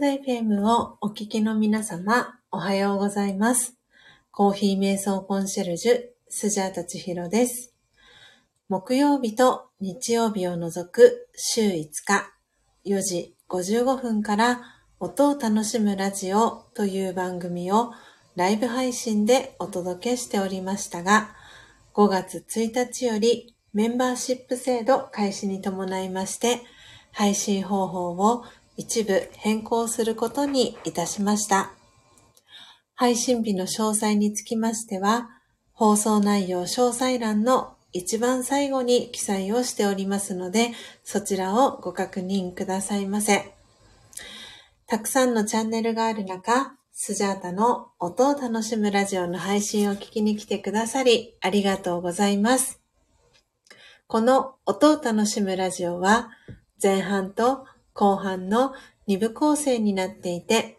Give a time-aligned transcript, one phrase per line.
[0.00, 3.76] ンド FM をお聞きの皆様、おはようございます。
[4.30, 7.74] コーヒー瞑想コンシェルジュ、スジャータチヒロです。
[8.70, 11.72] 木曜日と日曜日を除く週5
[12.06, 12.32] 日、
[12.86, 14.62] 4時55分から
[15.00, 17.92] 音を楽しむラジオという番組を
[18.36, 21.36] ライブ配信でお届けしておりましたが、
[21.92, 26.62] 5月1日よりメンバーシップ制度開始に伴いまして、
[27.12, 28.44] 配信方法を
[28.80, 31.72] 一部変更することにいたしました。
[32.94, 35.28] 配信日の詳細につきましては、
[35.74, 40.70] 放送内容詳細欄の一番最後に記載をしておりますので、
[41.04, 43.52] そちらをご確認くださいませ。
[44.86, 52.80] たくさんのチャンネルがある中、スジャータの音を楽しむラジオの配信を聞きに来てくださり、ありがとうございます。
[54.06, 56.30] この音を楽しむラジオは、
[56.82, 57.66] 前半と
[58.00, 58.72] 後半の
[59.08, 60.78] 2部構成になっていて、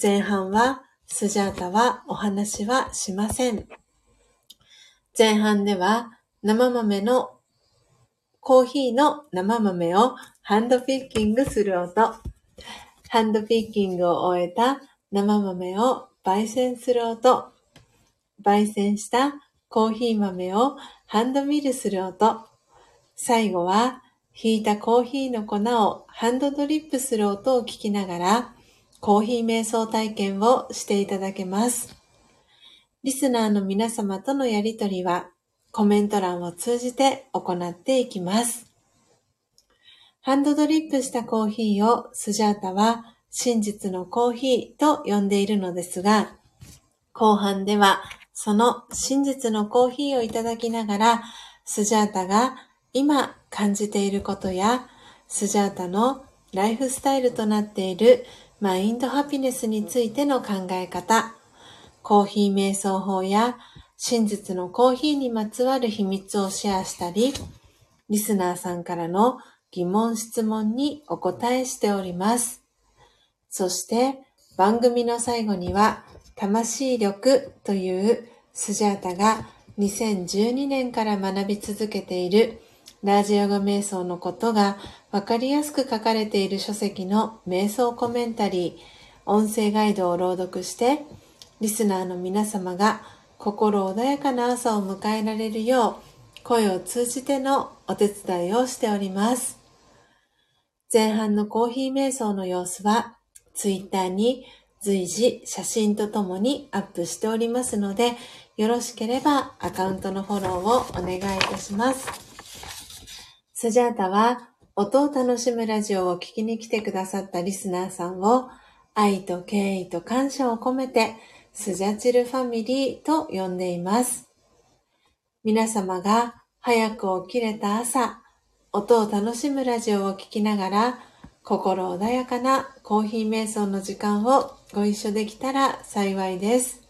[0.00, 3.66] 前半はスジャータはお話はしません。
[5.18, 6.12] 前半では
[6.44, 7.40] 生豆の
[8.38, 12.14] コーヒーの生豆をハンドピッキングする音、
[13.08, 17.52] ハンドピッキングを終えた生豆を焙煎する音、
[18.44, 19.32] 焙煎した
[19.68, 20.76] コーヒー豆を
[21.08, 22.46] ハンドミルする音、
[23.16, 24.03] 最後は
[24.36, 28.54] ひいたコーヒーの粉をハンドドリップする音を聞きながら、
[28.98, 31.94] コーヒー瞑想体験をしていただけます。
[33.04, 35.30] リスナーの皆様とのやりとりは、
[35.70, 38.72] コメント欄を通じて行っていきます。
[40.20, 46.36] ハンドドリップしたコーヒーをスジャータは真実のコーヒーと呼んでいるのですが、
[47.12, 48.02] 後半では
[48.32, 51.22] その真実のコーヒーをいただきながら、
[51.64, 52.56] スジャータが
[52.92, 54.88] 今感じていることや、
[55.28, 58.26] スジャータのライフスタイルとなっている
[58.60, 61.36] マインドハピネスについての考え方、
[62.02, 63.56] コーヒー瞑想法や
[63.96, 67.32] 真実のコーヒーにまつわる秘密をシェアしたり、
[68.10, 69.38] リスナーさんからの
[69.70, 72.64] 疑問質問にお答えしております。
[73.50, 74.18] そして
[74.56, 76.02] 番組の最後には
[76.34, 79.46] 魂力というスジャータが
[79.78, 82.60] 2012年から学び続けている
[83.04, 84.78] ラージヨガ瞑想のことが
[85.10, 88.80] わかりやすく書かれている書籍の瞑想コメンタリー、
[89.26, 91.04] 音声ガイドを朗読して、
[91.60, 93.02] リスナーの皆様が
[93.36, 96.00] 心穏やかな朝を迎えられるよ
[96.40, 99.58] う、声を通じてのお手伝いをしております。
[100.90, 103.18] 前半のコーヒー瞑想の様子は、
[103.54, 104.46] ツイッターに
[104.80, 108.12] 随時写真とともにアップしておりますので、
[108.56, 112.33] よろしければアカウントのフォローをお願いいたします。
[113.56, 118.48] スジャータは音を楽しむラジオを聞きに来てくださったリスナーさんを
[118.94, 121.14] 愛と敬意と感謝を込めて
[121.52, 124.28] スジャチルファミリーと呼んでいます。
[125.44, 128.22] 皆様が早く起きれた朝、
[128.72, 130.98] 音を楽しむラジオを聴きながら
[131.44, 136.82] 心穏やかなコーヒー瞑想の時間をご一緒できたら幸いです。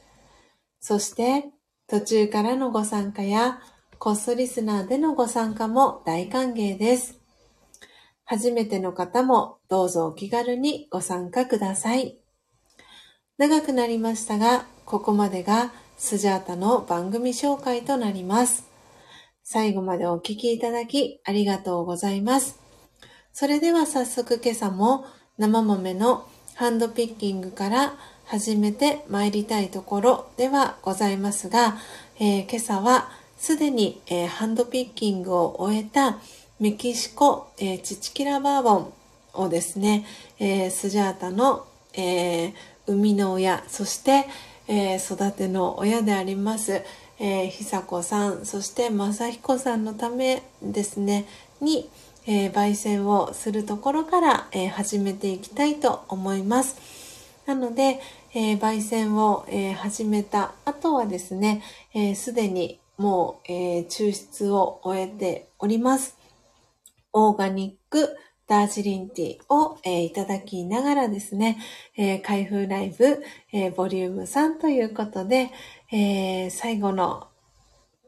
[0.81, 1.45] そして
[1.89, 3.61] 途中からのご参加や
[4.05, 7.19] コッソリスナーでのご参加も大歓迎です。
[8.27, 12.19] 初めての方もどうぞお気軽にご参加ください。
[13.39, 18.69] 長くなりましたが、ここまでがスジャータの番組紹介となります。
[19.43, 22.61] 最後までお聴きいただきありがとうございます。
[23.33, 25.07] それでは早速今朝も
[25.39, 27.95] 生豆のハンドピッキングから
[28.27, 31.79] 始めて参りたいところではございますが、
[32.21, 36.19] えー、今朝はすでに、えー、ハンドピッキングを終えた
[36.61, 38.93] メキシコ、えー、チチキラバーボン
[39.35, 40.07] をですね、
[40.39, 42.53] えー、スジャータの、えー、
[42.87, 44.25] 生みの親、そして、
[44.67, 46.81] えー、育ての親であります、
[47.19, 51.27] えー、久子さん、そして正彦さんのためですね、
[51.61, 51.91] に、
[52.27, 56.79] えー、焙煎をするところから、えー、始めていきたいと思います。
[57.45, 58.01] なので、
[58.33, 61.63] えー、焙煎を、えー、始めた後はですね、
[62.17, 66.17] す、で、にもう、えー、抽出を終えております。
[67.13, 71.59] オーガニックダージリンティーを、えー、いただきながらですね、
[71.97, 75.51] えー、開封ライブ、え、ボリューム3ということで、
[75.93, 77.29] え、最後の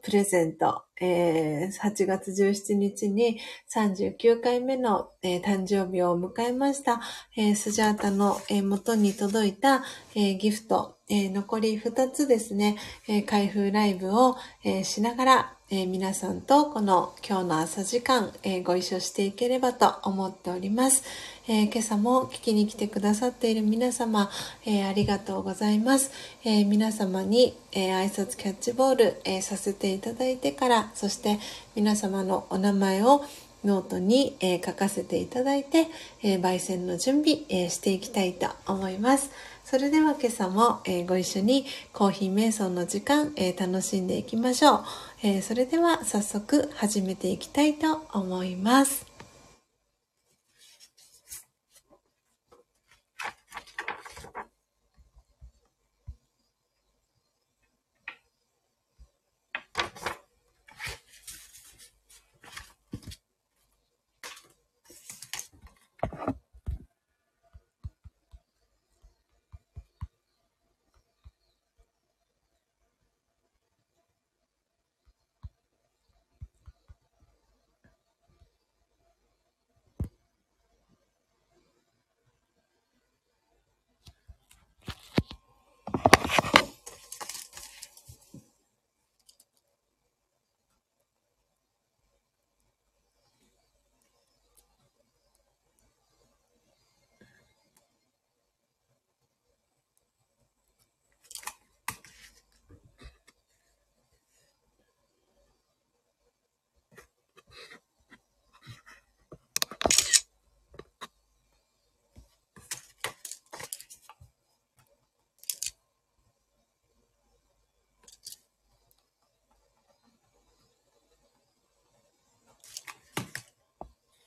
[0.03, 3.39] プレゼント、えー、8月17日に
[3.73, 7.01] 39回目の、えー、誕生日を迎えました、
[7.35, 9.83] えー、スジャータの、えー、元に届いた、
[10.15, 12.77] え、ギフト、え、残り2つですね、
[13.07, 21.03] え、開封ライブを、え、しながら、え、皆さんとこの今日の朝時間、え、ご一緒していければと思っております。
[21.49, 24.29] えー、今朝も聞きに来てくださっている皆様、
[24.65, 26.11] えありがとうございます。
[26.43, 31.39] え皆様に、え挨拶キャッチボール、えさせていただいてから、そして
[31.73, 33.23] 皆様のお名前を
[33.63, 35.87] ノートに、え書かせていただいて、
[36.21, 39.31] え焙煎の準備、えしていきたいと思います。
[39.63, 44.83] それでは今朝も、えご一緒にコーヒー瞑想の時間、え楽しんでいきましょう。
[45.23, 49.06] え、それでは早速始めていきたいと思います。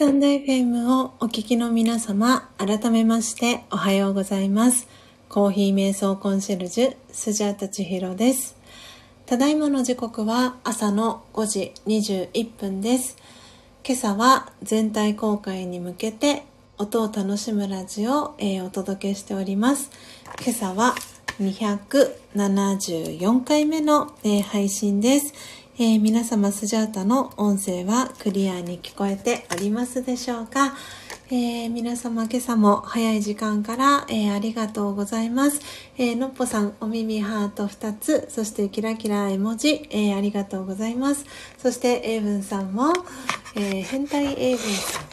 [0.00, 4.88] タンド FM をお聞きの皆様、改めましておはようございます。
[5.28, 8.56] コーヒー瞑想コンシェルジュ、スジャータチヒロです。
[9.26, 13.18] ただいまの時刻は朝の5時21分です。
[13.86, 16.44] 今朝は全体公開に向けて
[16.78, 18.34] 音を楽しむラジオを、
[18.64, 19.90] お届けしております。
[20.42, 20.94] 今朝は
[21.38, 24.14] 274回目の、
[24.46, 25.34] 配信です。
[25.82, 30.74] えー、皆様スジャータの音声はクリアに聞こえておりますでしょうか、
[31.30, 35.62] えー、皆様今朝も早い時間から、えー、ありがとうございます。
[35.96, 41.24] えのっぽさん、お耳ハート2つ、そしてキラキラ絵文字、えありがとうございます。
[41.56, 42.92] そして、エイブンさんも、
[43.56, 45.04] え変態エイブンさん。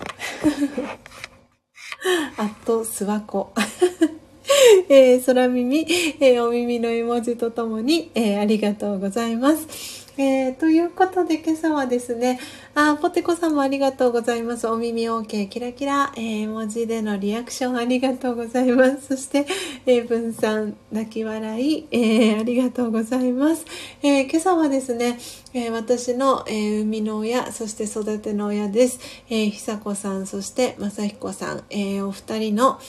[2.46, 3.54] あと、諏訪湖。
[4.90, 5.88] えー、空耳、
[6.20, 10.07] えー、お耳の絵文字とともに、えー、ありがとうございます。
[10.20, 12.40] えー、ということで今朝はですね、
[12.74, 14.68] あ、ポテコさんもありがとうございます。
[14.68, 19.10] お耳 OK キラキラ、えー、文字でのリアクションありがとうございます。
[19.10, 19.46] そして、
[19.86, 23.64] えー、文さん、泣き笑い、えー、ありがとうございます。
[24.02, 25.20] え、今朝はですね、
[25.54, 29.00] え、私の、え、生みの親、そして育ての親です。
[29.30, 32.80] え、久子さん、そして正彦さん、え、お二人の、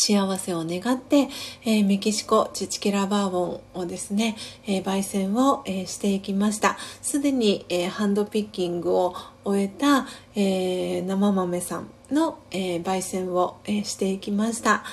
[0.00, 1.28] 幸せを願って、
[1.64, 6.78] えー、メキシコチチキラバーボンをですね、えー、焙煎を、えー、していきました。
[7.02, 10.06] すでに、えハンドピッキングを終えた、
[10.36, 14.84] え生豆さんの、え焙煎を、えしていきました。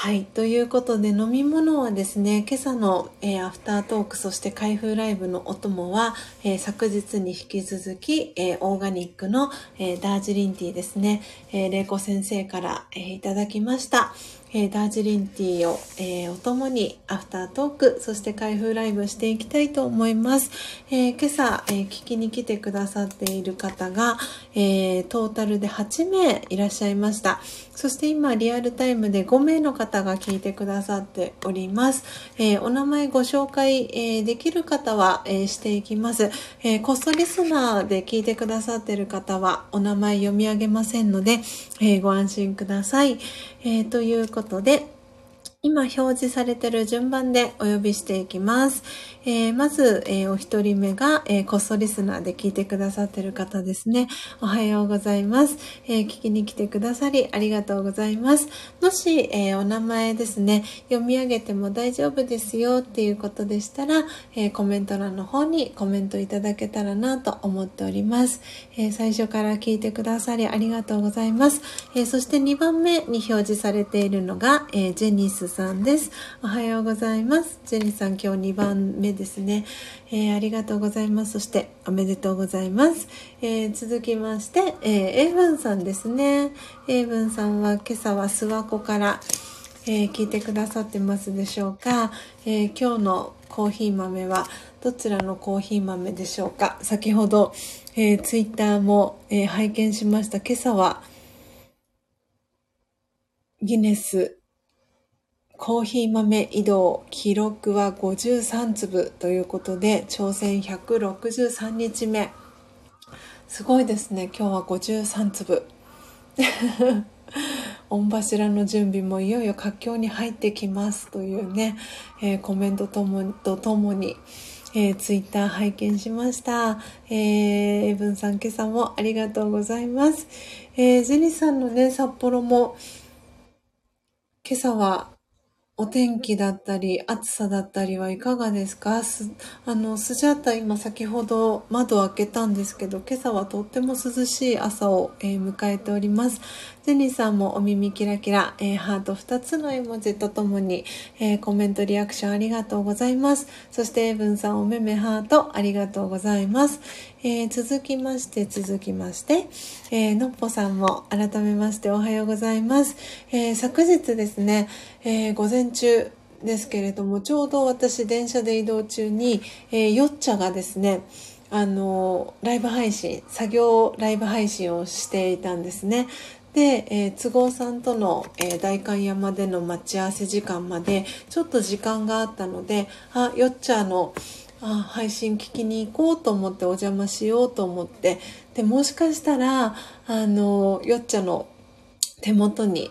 [0.00, 0.26] はい。
[0.26, 14.14] ということで、飲み物はですね、今朝の、えー、アフタートーク、そして開封ライブのお供は、えー、昨日に引き続き、えー、オーガニックの、えダージリンティーですね、えー、玲子先生から、えいただきました。
[14.52, 20.50] えー、ダージリンティーを、えー、お供にアフタートーク、そして開封ライブしていきたいと思います。
[20.90, 24.18] えー、今朝、え聞きに来てくださっている方が、
[24.54, 27.40] えトータルで8名いらっしゃいました。
[27.74, 32.04] そして今、リアルタイムで5名の方が聞いてくださっております。
[32.38, 36.30] えお名前ご紹介、えできる方は、えしていきます。
[36.62, 41.40] えコストリスナーで聞いてくださっている方は、お名前読み上げませんので、
[41.80, 43.18] えご安心ください。
[43.64, 44.86] えということで、
[45.60, 48.84] 今表示されている順番でお呼びしていきます。
[49.24, 54.06] えー、まず、えー、お一人目が、えー、コストリスナーで聞いてくださっている方ですね。
[54.40, 55.58] おはようございます。
[55.88, 58.46] え聞きに来てくださりありがとうございます。
[58.80, 64.04] もし、えお名前ですね、読み上げても大丈夫ですよっていうことでしたら、
[64.36, 68.42] えコメント欄の方にコメントいただけたらなと思っております。
[68.76, 71.62] え最初から聞いてくださりありがとうございます。
[71.96, 76.10] えそして2番目に表示されているのが、えジェニスさんです。
[76.42, 77.58] おはようございます。
[77.66, 79.64] ジェニーさん今日2番目ですね。
[80.10, 81.32] えー、ありがとうございます。
[81.32, 83.08] そしておめでとうございます。
[83.40, 86.52] えー、続きまして、えー、エイブンさんですね。
[86.86, 89.20] エイブンさんは今朝は諏訪湖から、
[89.86, 92.12] え聞いてくださってますでしょうか。
[92.44, 94.46] え今日のコーヒー豆は
[94.82, 96.78] どちらのコーヒー豆でしょうか。
[96.82, 97.54] 先ほど、
[97.96, 100.38] えー、ツイッターも、え拝見しました。
[100.38, 101.02] 今朝は
[103.60, 104.37] ギネス
[105.58, 112.30] コーヒー豆移動記録は53粒ということで挑戦163日目
[113.48, 115.66] すごいですね今日は53粒
[117.90, 121.76] 御柱の準備もいよいよ活況に入ってきますというね、
[122.22, 124.14] えー、コメントともとともに、
[124.74, 126.78] えー、ツイッター拝見しました。
[127.08, 130.28] えー、エブンさん今朝もありがとうございます。
[130.76, 132.76] えー、ジェニさんのね、札幌も
[134.48, 135.17] 今朝は
[135.80, 139.04] お天気だったり、暑さだったりはいかがですか？
[139.04, 139.30] す
[139.64, 146.40] あの、スジャータ今先ほど窓を開けたんですけど、今朝はとっても涼しい朝を、えー、迎えております。
[146.84, 150.84] ジェニーさんもお耳キラキラ、えー、ハート2つの絵文字とともに、
[151.20, 153.46] えー、コメントリアクションありがとうございます。
[153.70, 156.80] そしてエブンさんおめめハートありがとうございます。
[157.24, 159.48] えー、続きまして続きまして、
[159.90, 162.96] えのっぽさんも改めましておはようございます。
[163.32, 164.68] え昨日ですね、
[165.02, 166.12] え午前中
[166.44, 171.00] ですけれども、ちょうど私電車で移動中に、えよっちゃがですね、
[171.50, 176.06] あの、ライブ配信、作業ライブ配信をしていたんですね。
[176.52, 184.14] で、えー、都合さんとの、えー、代官山での待ち合わせ時間までちょっと時間があったのであよっちゃの
[184.60, 188.18] あ配信聞きに行こうと思ってお邪魔しようと思って。
[188.54, 189.74] でもしかしたら
[190.06, 191.48] あのよっちゃの
[192.20, 192.90] 手元に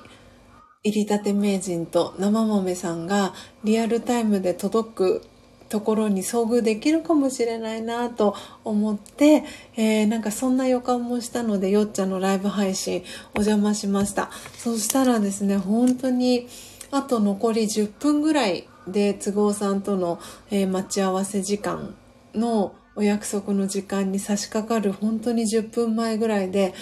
[0.84, 5.22] 入りたて名人と生豆さんがリアルタイムで届く
[5.68, 9.44] ところに遭遇できるかもしれないなと思って、
[9.76, 13.04] えー、なんかそんな予感もしたのでよっちゃんのライブ配信
[13.36, 14.30] お邪魔しました。
[14.58, 16.48] そしたらですね本当に
[16.92, 20.20] あと残り10分ぐらいで都合さんとの、
[20.50, 21.96] えー、待ち合わせ時間
[22.34, 26.74] のお約束の時間に差し掛かる本当に10分前ぐらいで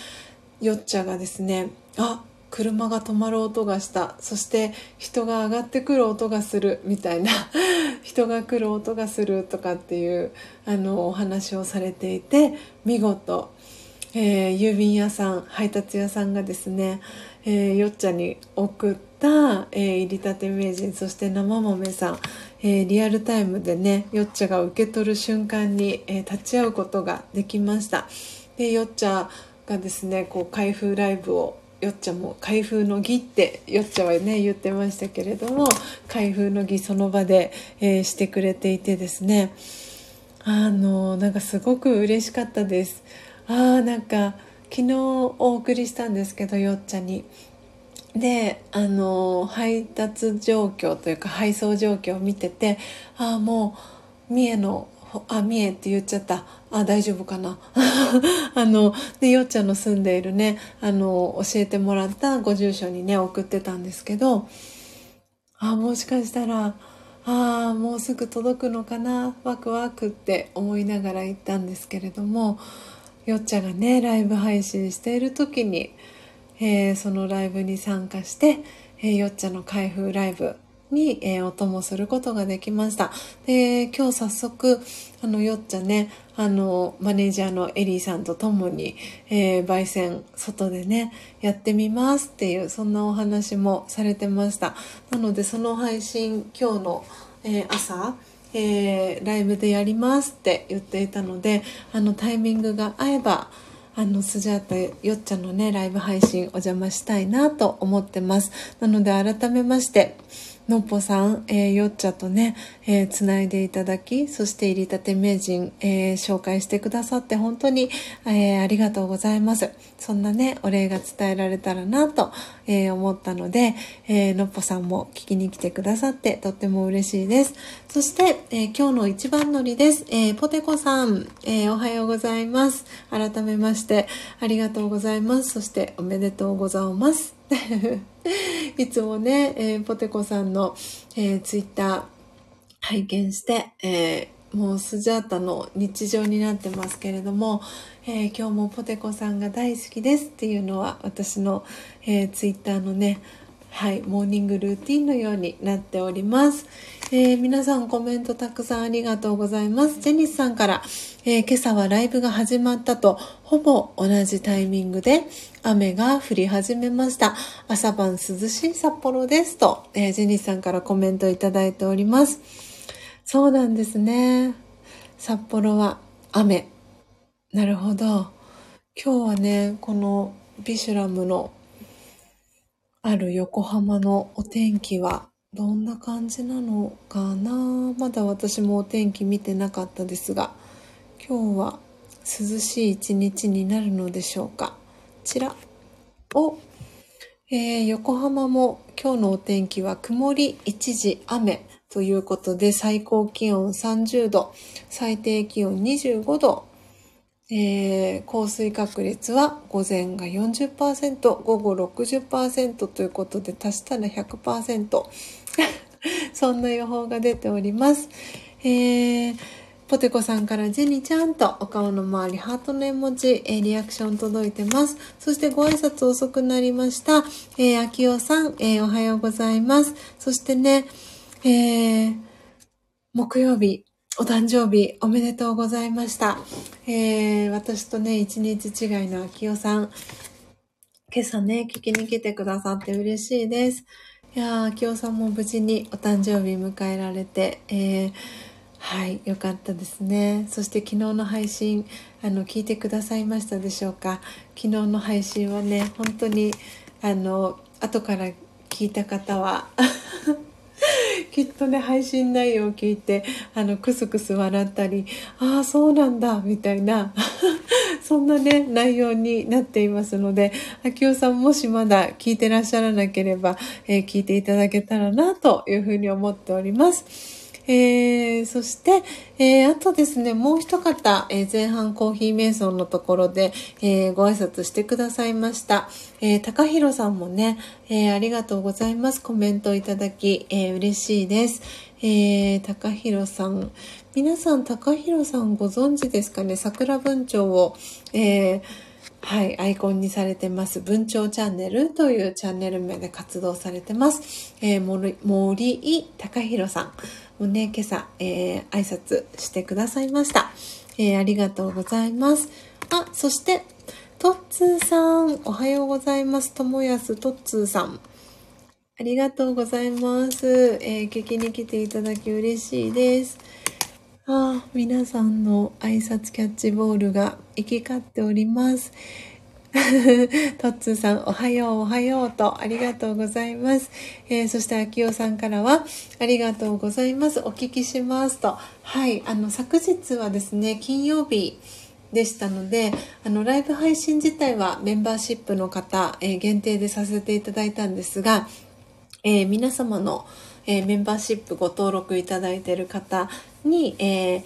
[0.62, 2.24] よっちゃがですねあ
[2.56, 4.16] 車が止まる音がした。
[4.20, 7.30] そして人が上がってくる音がするみたいな。
[8.02, 10.32] 人が来る音がするとかっていう
[10.66, 12.54] あのお話をされていて
[12.86, 13.52] 見事、
[14.14, 17.02] えー、郵便屋さん配達屋さんがですね、
[17.44, 22.20] えー、よっちゃんに送ってた、えー、入りたて名人そして生豆さん、
[22.62, 28.08] えー、リアルタイムでねよっちゃが受け取る瞬間に、えー、立ち会うことができました。
[28.58, 29.30] でよっちゃ
[29.66, 35.68] がですねこう開封ライブをよっちゃも開封の儀ってよっちゃはね言ってましたけれども
[36.08, 39.54] 開封の儀その場で、えー、してくれていてですね。
[40.48, 43.04] あのなんかすごく嬉しかったです。
[43.48, 44.36] あーなんか
[44.70, 47.26] 昨日お送りしたんですけどよっちゃに。
[48.16, 52.78] であの配達状況というか配送状況を見てて
[53.18, 53.78] ああも
[54.30, 54.88] う三重の
[55.28, 56.44] あ、三重って言っちゃった。
[56.72, 57.58] あ、大丈夫かな。
[58.56, 64.48] あの、で、よっちゃんの住んでいるね、あの、教えてもらったご住所にね、送ってたんですけど、
[65.58, 66.76] あ、もしかしたら、
[67.26, 72.60] ああ、もうすぐ届くのかな、ワクワクって思いながら行ったんですけれども、
[73.26, 75.92] よっちゃんがね、ライブ配信している時に、
[76.60, 78.60] えー、そのライブに参加して、
[79.00, 80.56] えー、よっちゃの開封ライブ
[80.92, 83.12] に、えー、お供することができました。
[83.46, 84.80] で、今日早速、
[85.22, 88.96] あの、よっちゃね、あの、マネージャーのエリーさんと共に、
[89.30, 94.76] えー、焙煎、外でね、やってみますっていう、そんなお話もされてました。
[95.12, 97.06] なので、その配信、今日の、
[97.44, 98.16] えー、朝、
[98.54, 103.50] えー、ライブでやりますって言っていたので、あの、タイミングが合えば、
[103.98, 104.76] あの、スジャータ
[105.08, 108.52] よっちゃんのね、ライブ配信お邪魔したいなと思ってます。
[108.82, 110.18] なので改めまして、
[110.68, 112.56] のっぽさん、えー、よっちゃとね、
[112.88, 117.90] えー、つないでいただき、そして入りたて名人、えー、紹介してくださって本当に、
[118.26, 119.70] えー、ありがとうございます。
[120.00, 122.32] そんなね、お礼が伝えられたらなと、
[122.66, 123.76] えー、思ったので、
[124.08, 127.54] えー、のっぽさんも聞きに来てくださってとっても嬉しいです。
[127.88, 130.06] そして、えー、今日の一番乗りです。
[130.10, 132.86] えー、ポテコさん、えー、おはようございます。
[133.12, 134.08] 改めまして、
[134.40, 135.52] ありがとうございます。
[135.52, 137.35] そしておめでとうございます。
[138.78, 140.76] いつもね、えー、ポテコさんの、
[141.16, 142.04] えー、ツイッター
[142.82, 147.62] 拝見して、えー、もうスジャータの日常になってますけれども、
[148.08, 151.66] え今日もポテコさんが大好きですっていうのは私の、
[152.06, 153.20] えツイッターのね、
[153.76, 156.66] はい、モーニングルーティンのようになっております。
[157.12, 160.00] えー、皆さんコメントたくさんありがとうございます。
[160.00, 160.82] ジェニスさんから、
[161.26, 165.24] えー、今朝はライブが始まったと、ほぼ同じタイミングで
[165.62, 167.36] 雨が降り始めました。
[167.68, 172.40] 朝晩涼しい札幌ですと、えー、ジェニスさんからコメントいただいております。
[173.26, 174.54] そうなんですね。
[175.18, 175.98] 札幌は
[176.32, 176.70] 雨。
[177.52, 178.28] なるほど。
[178.96, 181.52] 今日はね、このビシュラムの
[183.08, 187.94] ある横浜のお天気はどんな感じなのかな？
[188.00, 190.50] まだ私もお天気見てなかったですが
[191.24, 191.80] 今日は
[192.24, 194.70] 涼しい一日になるのでしょうか？
[194.70, 194.74] こ
[195.24, 195.56] ちら
[196.34, 196.58] を、
[197.52, 204.52] えー、横浜も今日のお天気は曇り一時雨ということで最高気温30度
[204.90, 206.66] 最低気温25度。
[207.52, 215.04] えー、降水確率は午前が40%、午後60%ということで足したら100%。
[216.34, 218.10] そんな予報が出ております。
[218.64, 219.38] えー、
[219.88, 224.98] ポテコさんからジェニちゃんとお顔の周りハートの絵文字、えー、リアクション届いてます。
[225.20, 227.24] そしてご挨拶遅くなりました。
[227.60, 229.94] えー、秋代さん、えー、おはようございます。
[230.18, 230.86] そしてね、
[231.44, 232.16] えー、
[233.14, 233.86] 木曜日、
[234.18, 236.38] お誕生日おめでとうございました。
[236.88, 239.92] えー、私とね、一日違いの秋代さん、
[241.14, 243.84] 今朝ね、聞きに来てくださって嬉しいです。
[244.34, 248.14] いやー、秋代さんも無事にお誕生日迎えられて、えー、
[248.80, 250.48] はい、よかったですね。
[250.50, 251.86] そして昨日の配信、
[252.24, 254.22] あの、聞いてくださいましたでしょうか
[254.56, 256.54] 昨日の配信はね、本当に、
[257.02, 258.28] あの、後から
[258.70, 259.68] 聞いた方は
[261.32, 265.06] きっとね配信内容を聞いてあのクスクス笑ったり
[265.40, 267.14] ああそうなんだみたいな
[268.02, 270.52] そんなね内容になっていますので
[270.84, 273.58] 秋夫さんもしまだ聞いてらっしゃらなければ、
[273.88, 277.45] えー、聞いていただけたらなというふうに思っております。
[277.68, 279.04] えー、そして、
[279.38, 285.90] えー、あとですね、もう一方、えー、前半コーヒー瞑想のところで、えー、ご挨拶してくださいました。
[286.22, 287.58] えー、高弘さんもね、
[287.90, 289.22] えー、ありがとうございます。
[289.22, 291.62] コメントいただき、えー、嬉しいです。
[292.02, 293.72] えー、高弘さん、
[294.16, 296.56] 皆さん、高弘さんご存知ですかね？
[296.56, 297.76] 桜文鳥を、
[298.14, 298.62] えー、
[299.22, 304.54] はい、アイコンにされてます、文鳥チャンネルというチャンネル名で活動されてます。
[304.62, 306.92] えー、森、森井隆弘さん
[307.40, 310.52] もね、今朝、えー、挨拶してくださいました。
[310.98, 312.50] えー、ありがとうございます。
[312.90, 313.64] あ、そして、
[314.20, 316.54] トッツーさん、おはようございます。
[316.54, 318.00] ともやすトッツーさん。
[318.98, 320.80] ありがとうございます。
[320.82, 323.38] えー、聞きに来ていただき嬉しいです。
[324.26, 328.94] ああ、皆さんの挨拶キャッチボールが行き交っております。
[329.76, 329.80] ト
[330.70, 333.92] ッツーさん、おはよう、おはようと、ありがとうございます。
[334.30, 335.86] えー、そして、秋代さんからは、
[336.20, 337.42] ありがとうございます。
[337.42, 338.58] お聞きしますと。
[338.84, 341.60] はい、あの、昨日はですね、金曜日、
[342.14, 342.94] でしたので
[343.26, 348.48] あのライブ配信自体はメンバーシップの方、えー、限定でさせていただいたんですが、
[349.24, 350.26] えー、皆様の、
[350.66, 353.30] えー、メンバーシップご登録いただいている方
[353.66, 354.44] に、えー、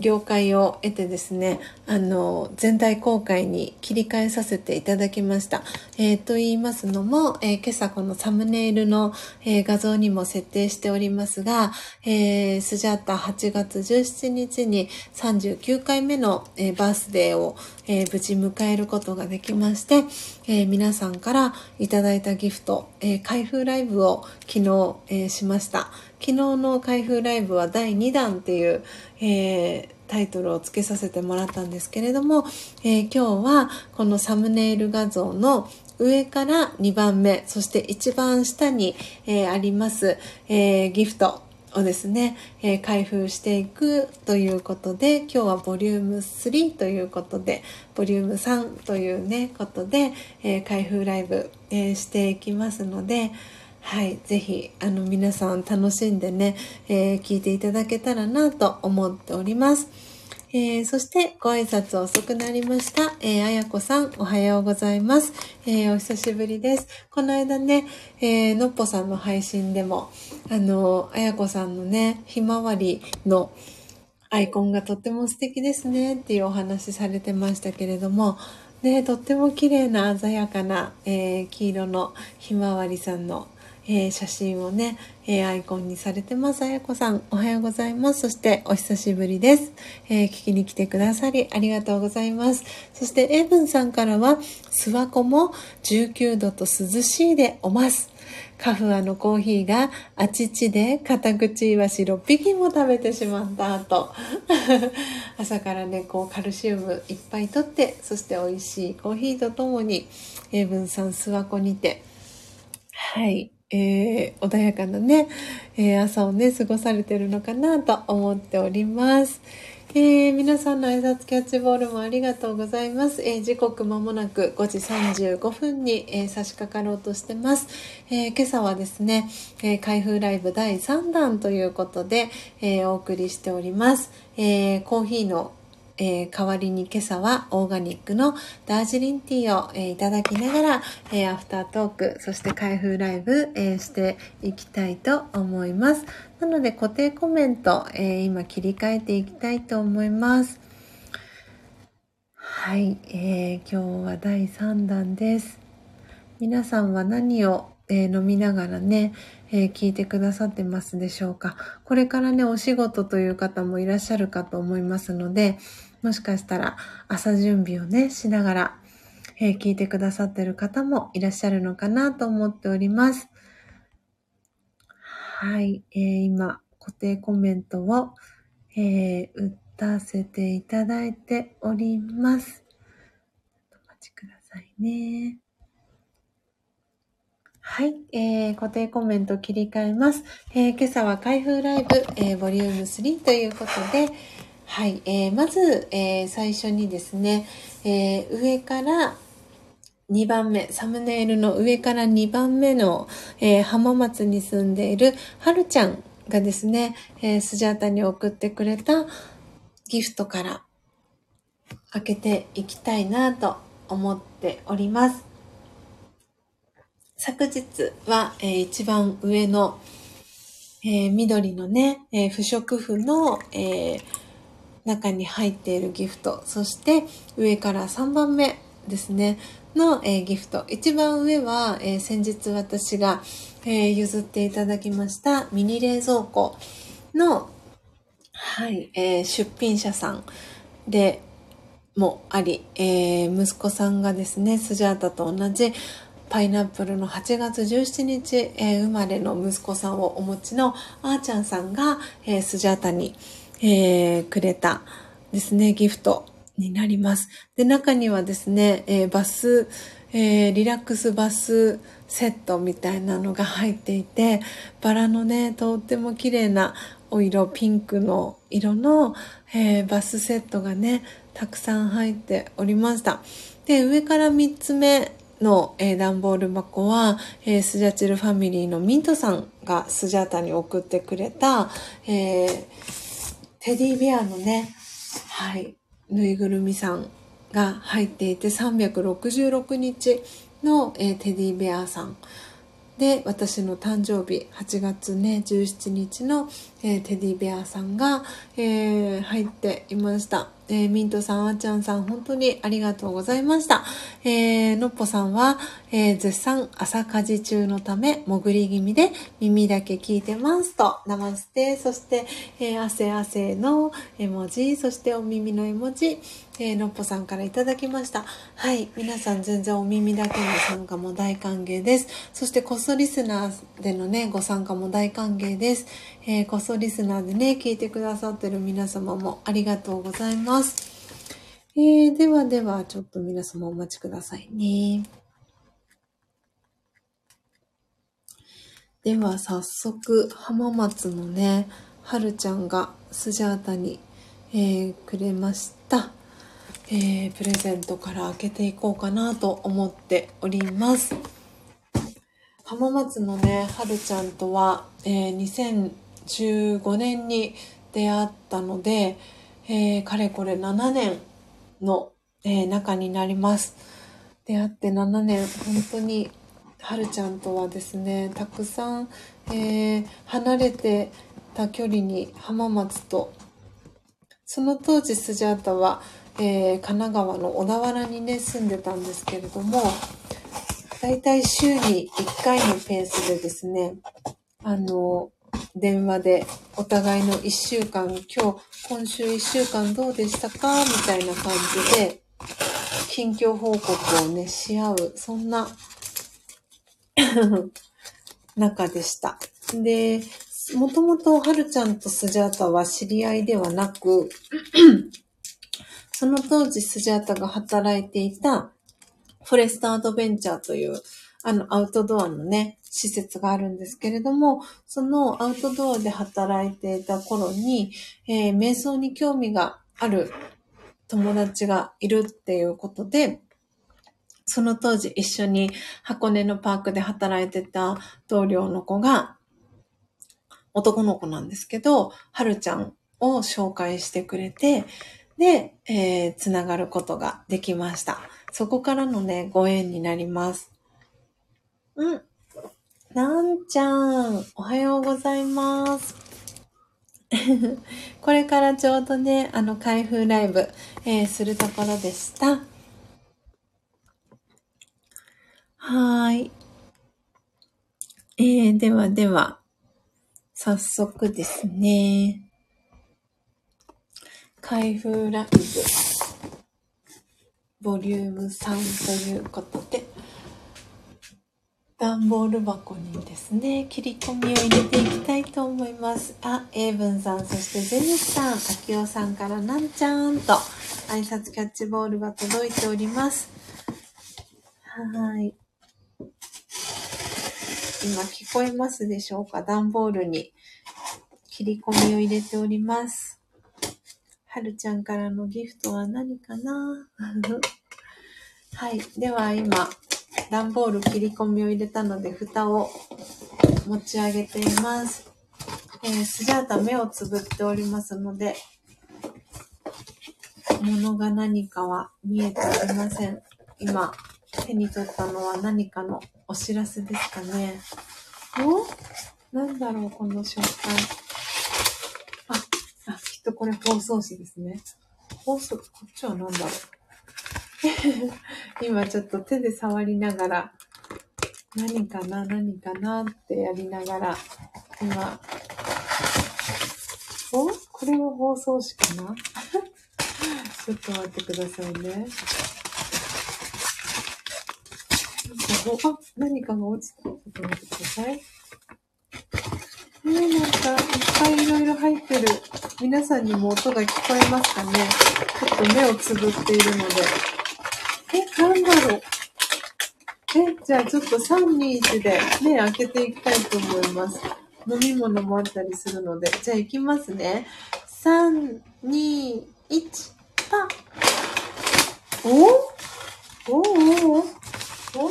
[0.00, 5.62] 了解を得てですね、あの、全体公開に切り替えさせていただきました。
[5.98, 9.12] えー、と言いますのも、えー、今朝このサムネイルの、
[9.44, 11.72] えー、画像にも設定しておりますが、
[12.04, 20.04] えー、スジャータ8月17日に39回目の、え、バースデーを、え、無事迎えることができまして、
[20.48, 25.90] え、皆さんからいただいたギフト、え、開封ライブを昨日、え、しました。
[26.20, 28.84] 昨日の開封ライブは第2弾っていう、
[29.20, 32.44] えー、タイトルをつけさせてもらったんですけれども、
[32.82, 38.96] えー、今日はこのサムネイル画像の上から2番目、そして一番下に、
[39.26, 40.16] えー、あります、
[40.48, 41.42] えー、ギフト
[41.74, 47.62] をですね、えー、開封していくということで、今日はボリューム3ということで、
[47.94, 50.12] ボリューム3というね、ことで、
[50.42, 53.30] え、開封ライブ、え、していきますので、
[53.80, 56.56] はい、ぜひあの皆さん楽しんでね、
[56.88, 59.88] えー、聞いていただけたらなと思っております。
[60.52, 63.14] えー、そしてご挨拶遅くなりました。
[63.20, 65.32] えー、あやこさん、おはようございます。
[65.64, 66.88] えー、お久しぶりです。
[67.10, 67.86] この間ね、
[68.20, 70.10] えー、のっぽさんの配信でも、
[70.50, 73.52] あの、あやこさんのね、ひまわりの
[74.28, 78.36] アイコンがとっても素敵ですねっていうお話されてましたけれども、
[78.82, 83.46] ね、とっても綺麗な鮮やかな、えー、黄色のひまわりさんの
[83.92, 86.62] えー、写真をね、えー、アイコンにされてます。
[86.62, 88.20] あやこさん、おはようございます。
[88.20, 89.72] そして、お久しぶりです。
[90.08, 92.62] えー、聞きに来てくださり、ありがとうございます。
[92.94, 94.38] そして、エブンさんからは、
[94.70, 98.10] 諏訪湖も19度と涼しいでおます。
[98.58, 104.12] カフアのコーヒーがあちちでカタクチイワシ6匹も食べてしまった後
[105.36, 110.06] 朝からねこうカルシウムいっぱいとってそして美味しいコーヒーとともに
[110.52, 112.02] 英文さん諏訪湖にて
[112.92, 115.28] はいえー、穏やかなね、
[115.76, 119.40] えー、朝をね、過ごされてるのかなと思っております。
[119.92, 123.22] えー、皆さんの挨拶キャッチボールもありがとうございます。
[123.22, 127.68] えー、時刻まもなく5時35分に、えー、差し掛かろうとしてます。
[128.10, 129.28] え今朝はですね、
[129.62, 132.28] え開封ライブ第3弾ということで、
[132.60, 134.10] えお送りしております。
[134.36, 135.52] えコーヒーの
[136.00, 138.34] えー、代わりに今朝はオーガニックの
[138.64, 140.82] ダージリンティーを、えー、いただきながら、
[141.12, 146.06] えー、アフタートーク、そして開封ライブ、えしていきたいと思います。
[146.40, 150.58] なので固定コメント、え今切り替えていきたいと思います。
[152.34, 153.76] はい、え今日
[154.06, 155.58] は第3弾です。
[156.40, 159.12] 皆さんは何をえ、飲みながらね、
[159.50, 161.56] えー、聞いてくださってますでしょうか。
[161.84, 165.58] これからね、お仕事という方もいらっしゃるかと思いますので、
[166.02, 166.76] もしかしたら
[167.08, 168.78] 朝準備をね、しながら、
[169.38, 173.28] えー、聞いてくださってる方もいらっしゃるのかなと思っております。
[175.42, 178.10] はい、えー、今、固定コメントを、
[178.76, 182.64] えー、打たせていただいております。
[183.70, 185.38] お待ちくださいね。
[187.60, 190.24] はい、えー、固定コメント切り替えます。
[190.54, 194.12] えー、今朝は開封ライブ、えー、ボリューム3ということで、
[194.70, 197.44] はい、えー、まず、えー、最初にですね、
[197.82, 199.16] えー、上から
[200.08, 203.08] 2番目、サムネイルの上から2番目の、
[203.40, 209.06] えー、浜松に住んでいるはるちゃんがですね、えー、スジャータに送ってくれた
[209.88, 210.62] ギフトから
[211.90, 213.56] 開けていきたいなと
[213.88, 215.24] 思っております。
[217.16, 217.64] 昨日
[218.06, 219.80] は、えー、一番上の
[220.82, 224.00] えー、緑のね、え、不織布の、えー、
[224.90, 227.04] 中に入っているギフト、そして
[227.36, 229.38] 上から3番目ですね、
[229.74, 230.64] の、えー、ギフト。
[230.68, 233.22] 一番上は、えー、先日私が、
[233.64, 236.56] えー、譲っていただきましたミニ冷蔵庫
[237.14, 237.50] の、
[238.32, 240.24] はい、え出品者さん
[240.88, 241.20] で
[241.96, 245.72] もあり、え息子さんがですね、スジャータと同じ
[246.30, 253.16] パイナップルの8月17日、え、生まれの息子さんをお持ちのあーちゃんさんが、え、スジャータに、
[253.62, 254.82] えー、くれた
[255.32, 256.26] ですね、ギフト
[256.58, 257.28] になります。
[257.56, 259.68] で、中にはですね、えバス、
[260.12, 264.40] えリラックスバスセットみたいなのが入っていて、
[264.80, 266.74] バラのね、とっても綺麗な
[267.10, 269.14] お色、ピンクの色の、
[269.54, 271.02] えバスセットがね、
[271.34, 273.20] たくさん入っておりました。
[273.66, 281.70] で、上から3つ目の、えー、段ボール箱は、えー、スジャチルファミリーのミントさんがスジャータに送ってくれた、
[282.06, 282.64] えー、
[283.60, 284.74] テディベアのね、
[285.28, 285.74] はい、
[286.08, 287.10] ぬいぐるみさん
[287.52, 290.22] が入っていて366日
[290.64, 292.16] の、えー、テディベアさん。
[292.96, 296.48] で私の誕生日8月ね17日の、
[296.82, 298.24] えー、テディベアさんが、
[298.56, 300.48] えー、入っていました。
[300.70, 303.82] えー、ミントさん、あちゃんさん、本当にありがとうございました。
[304.22, 305.58] えー、のっぽさんは、
[305.90, 309.10] えー、絶賛朝家事中のため、潜り気味で
[309.40, 312.24] 耳だけ聞いてますと、ナマステ、そして、
[312.60, 316.20] えー、汗汗の絵文字、そしてお耳の絵文字、
[316.60, 318.24] えー、のっぽさんからいただきました。
[318.54, 322.06] はい、皆さん全然お耳だけの参加も大歓迎です。
[322.32, 325.86] そして、こっそリスナーでのね、ご参加も大歓迎です。
[326.26, 331.26] えー、こそリスナーでね、聞いてくださってる皆様もありがとうございます。
[331.74, 335.02] えー、ではでは、ちょっと皆様お待ちくださいね。
[339.02, 341.68] では、早速、浜松のね、
[342.02, 343.98] はるちゃんがスジャータに、
[344.52, 346.12] えー、くれました。
[346.86, 351.16] えー、プレゼントから開けていこうかなと思っております。
[352.62, 355.36] 浜松のね、はるちゃんとは、えー、
[356.26, 357.54] 2015年に
[357.92, 359.16] 出会ったので、
[359.68, 361.18] えー、かれこれ7年
[361.80, 362.12] の、
[362.44, 363.76] えー、中になります。
[364.46, 366.30] 出会って7年、本当に、
[366.82, 369.08] はるちゃんとはですね、たくさん、
[369.48, 371.10] えー、離れて
[371.54, 373.32] た距離に浜松と、
[374.46, 376.00] その当時スジャータは、
[376.38, 379.82] えー、神奈川の小田原にね、住んでたんですけれども、
[381.02, 383.96] だいたい週に1回のペースでですね、
[384.62, 385.30] あの、
[385.76, 386.46] 電話で
[386.76, 388.58] お互いの1週間、今日、
[388.88, 390.84] 今週1週間どうでしたか？
[390.84, 391.52] みたいな感
[391.92, 392.22] じで、
[393.08, 393.92] 近況報告
[394.24, 395.68] をね、し合う、そんな
[398.56, 399.38] 中でした。
[399.72, 400.22] で、
[400.74, 404.28] もともとはるちゃんとスジャータは知り合いではなく、
[406.12, 408.72] その当時スジャータが働いていた
[409.44, 411.00] フォレストアドベンチャーという
[411.42, 417.92] あのアウトドアのね、施設があるんですけれども、そのアウトドアで働いていた頃に、
[418.28, 420.32] えー、瞑想に興味がある
[421.06, 423.40] 友達がいるっていうことで、
[424.44, 425.70] その当時一緒に
[426.02, 429.36] 箱根のパークで働いてた同僚の子が、
[430.74, 434.84] 男の子なんですけど、はるちゃんを紹介してくれて、
[435.38, 438.18] で、えー、つながることができました。
[438.50, 440.72] そこからのね、ご縁になります。
[441.94, 442.22] うん。
[443.12, 446.14] なんちゃん、おはようございます。
[448.22, 450.68] これからちょうどね、あの、開封ライブ、
[451.04, 452.60] えー、するところでした。
[455.76, 456.52] はーい。
[458.36, 459.58] えー、ではでは、
[460.54, 462.48] 早速ですね。
[464.60, 465.58] 開封ライブ、
[467.80, 470.09] ボリューム3ということで、
[472.00, 476.34] 段ボール箱にですね、切り込みを入れていきたいと思います。
[476.40, 483.50] あ、エイブンさん、そしてゼニスさん、アキオさんからなんちゃーんと挨拶キャッチボールが届いております。
[484.86, 485.54] はい。
[488.02, 489.60] 今聞こえますでしょうか？
[489.62, 490.54] 段ボールに
[491.50, 493.38] 切り込みを入れております。
[494.46, 497.08] はるちゃんからのギフトは何かな？
[498.74, 499.00] はい。
[499.18, 499.90] では今、
[500.50, 502.90] 段ボール切り込みを入れたので、蓋を
[503.86, 505.30] 持ち上げています。
[506.02, 508.56] えー、スジャータ目をつぶっておりますので、
[510.82, 513.42] 物が何かは見えておりません。
[513.78, 514.12] 今、
[514.66, 517.80] 手に取ったのは何かのお知らせですかね。
[518.64, 519.56] お？
[519.56, 520.92] なんだろう、この食感。
[522.48, 524.80] あ、あ、きっとこれ包装紙ですね。
[525.44, 526.68] 包装、こっちは何だろう。
[528.82, 530.72] 今ちょっと手で触りながら、
[531.76, 534.36] 何かな、何かなってやりながら、
[535.00, 535.40] 今、
[537.52, 537.68] お？
[537.68, 539.34] これは包装紙かな？
[540.84, 542.26] ちょっと待ってくださいね。
[546.04, 547.22] あ、何かが落ちた。
[547.22, 548.42] ちょっと待ってください。
[550.26, 550.98] え、なんか、いっ
[551.38, 552.48] ぱいいろいろ入ってる。
[553.00, 555.08] 皆さんにも音が聞こえますかね？
[555.58, 557.59] ちょっと目をつぶっているので。
[558.32, 559.20] え、なんだろう
[560.56, 564.40] え、じゃあちょっと3、2、1で目開けていきたいと思います。
[564.88, 566.50] 飲み物もあったりするので。
[566.62, 567.66] じゃあ行きますね。
[568.22, 570.32] 3、2、1、
[570.70, 570.88] パ
[572.44, 572.48] お
[573.68, 573.80] おお
[574.38, 574.44] お？
[575.16, 575.30] お？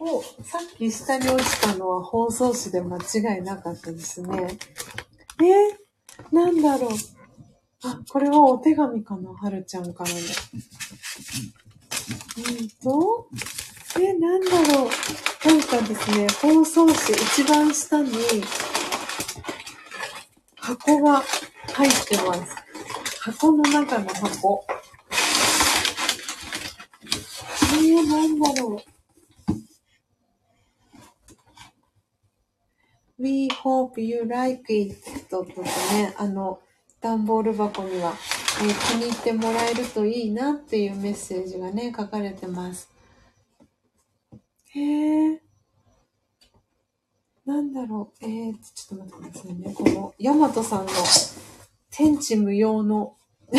[0.00, 4.56] お さっき下に落ちたのは包装紙で間違いなかったですね。
[5.42, 6.90] え、なんだろう。
[7.84, 10.16] あ、これはお手紙かなはるちゃんからの。
[12.38, 13.28] うんと、
[14.00, 14.88] え、なんだろう。
[15.46, 18.12] なんかですね、包装紙一番下に
[20.56, 21.22] 箱が
[21.74, 22.56] 入ってます。
[23.20, 24.64] 箱の中の箱。
[27.02, 28.98] えー、なんだろう。
[33.20, 34.96] We hope you like it
[35.28, 36.60] ととね、あの、
[37.00, 38.12] 段ボール箱には、
[38.62, 42.90] えー、気に入ってもらえるといいなっていうメッセージがね、書かれてます。
[44.74, 45.42] へえ。
[47.46, 48.24] なんだろう。
[48.24, 49.72] えー、ちょっと待ってくださいね。
[49.74, 50.92] この、ヤマトさんの
[51.90, 53.16] 天地無用の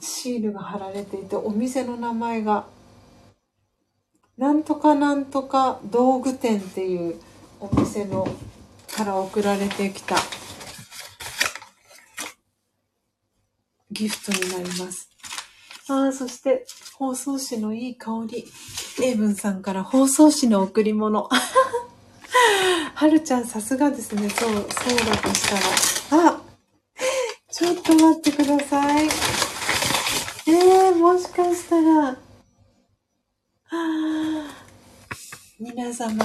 [0.00, 2.66] シールが貼られていて、お店の名前が
[4.38, 7.20] なんとかなんとか道具店っていう
[7.60, 8.26] お店の
[8.92, 10.16] から送られてきた
[13.90, 15.08] ギフトになります。
[15.88, 16.64] ああ、そして
[16.94, 18.44] 包装紙のいい香り。
[19.02, 21.28] 英文さんから包装紙の贈り物。
[22.94, 24.30] はるちゃんさすがですね。
[24.30, 26.28] そう、そうだとしたら。
[26.28, 26.42] あ
[27.50, 29.06] ちょっと待ってください。
[29.06, 32.16] えー、もしかしたら、
[35.58, 36.24] 皆様、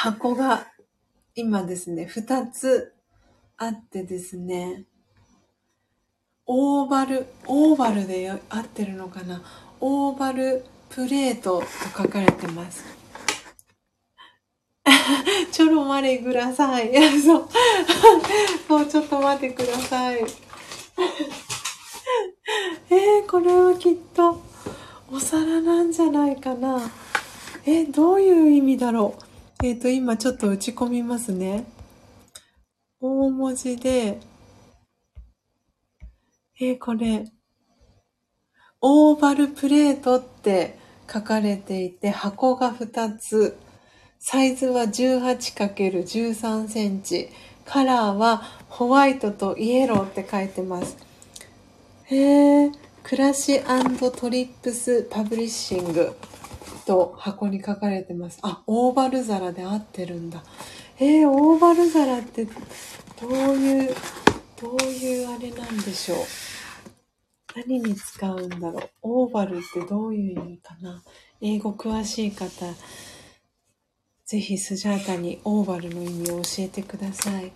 [0.00, 0.68] 箱が
[1.34, 2.92] 今ですね、二つ
[3.56, 4.84] あってですね、
[6.46, 9.42] オーバル、オーバルで合ってるのかな？
[9.80, 11.66] オーバルプレートと
[12.00, 12.84] 書かれてます。
[15.50, 17.00] ちょろまれくださいや。
[17.20, 17.48] そう。
[18.68, 20.20] そう、ちょっと待ってください。
[22.90, 24.40] えー、これはきっと、
[25.10, 26.88] お皿なんじゃないかな。
[27.66, 29.27] え、どういう意味だろう？
[29.60, 31.64] えっ、ー、と、今ちょっと打ち込みますね。
[33.00, 34.20] 大文字で、
[36.60, 37.24] えー、これ、
[38.80, 40.78] オーバルプレートって
[41.12, 43.58] 書かれていて、箱が2つ。
[44.20, 47.28] サイズは 18×13 センチ。
[47.64, 50.96] カラーはホワイトとイエローって書いてます。
[52.04, 52.72] へえ。
[53.02, 56.14] クラシトリップスパブリッシング
[56.88, 58.38] と箱に書かれてます。
[58.40, 60.42] あ、オーバル皿で合ってるんだ。
[60.98, 62.52] えー、オーバル皿ってど
[63.28, 63.94] ういう、
[64.58, 66.18] どういうあれなんでしょう。
[67.54, 68.90] 何に使うんだろう。
[69.02, 71.02] オーバルってどういう意味かな。
[71.42, 72.48] 英語詳しい方、
[74.24, 77.52] ぜひスジャータにオーバルの意味を教えてください。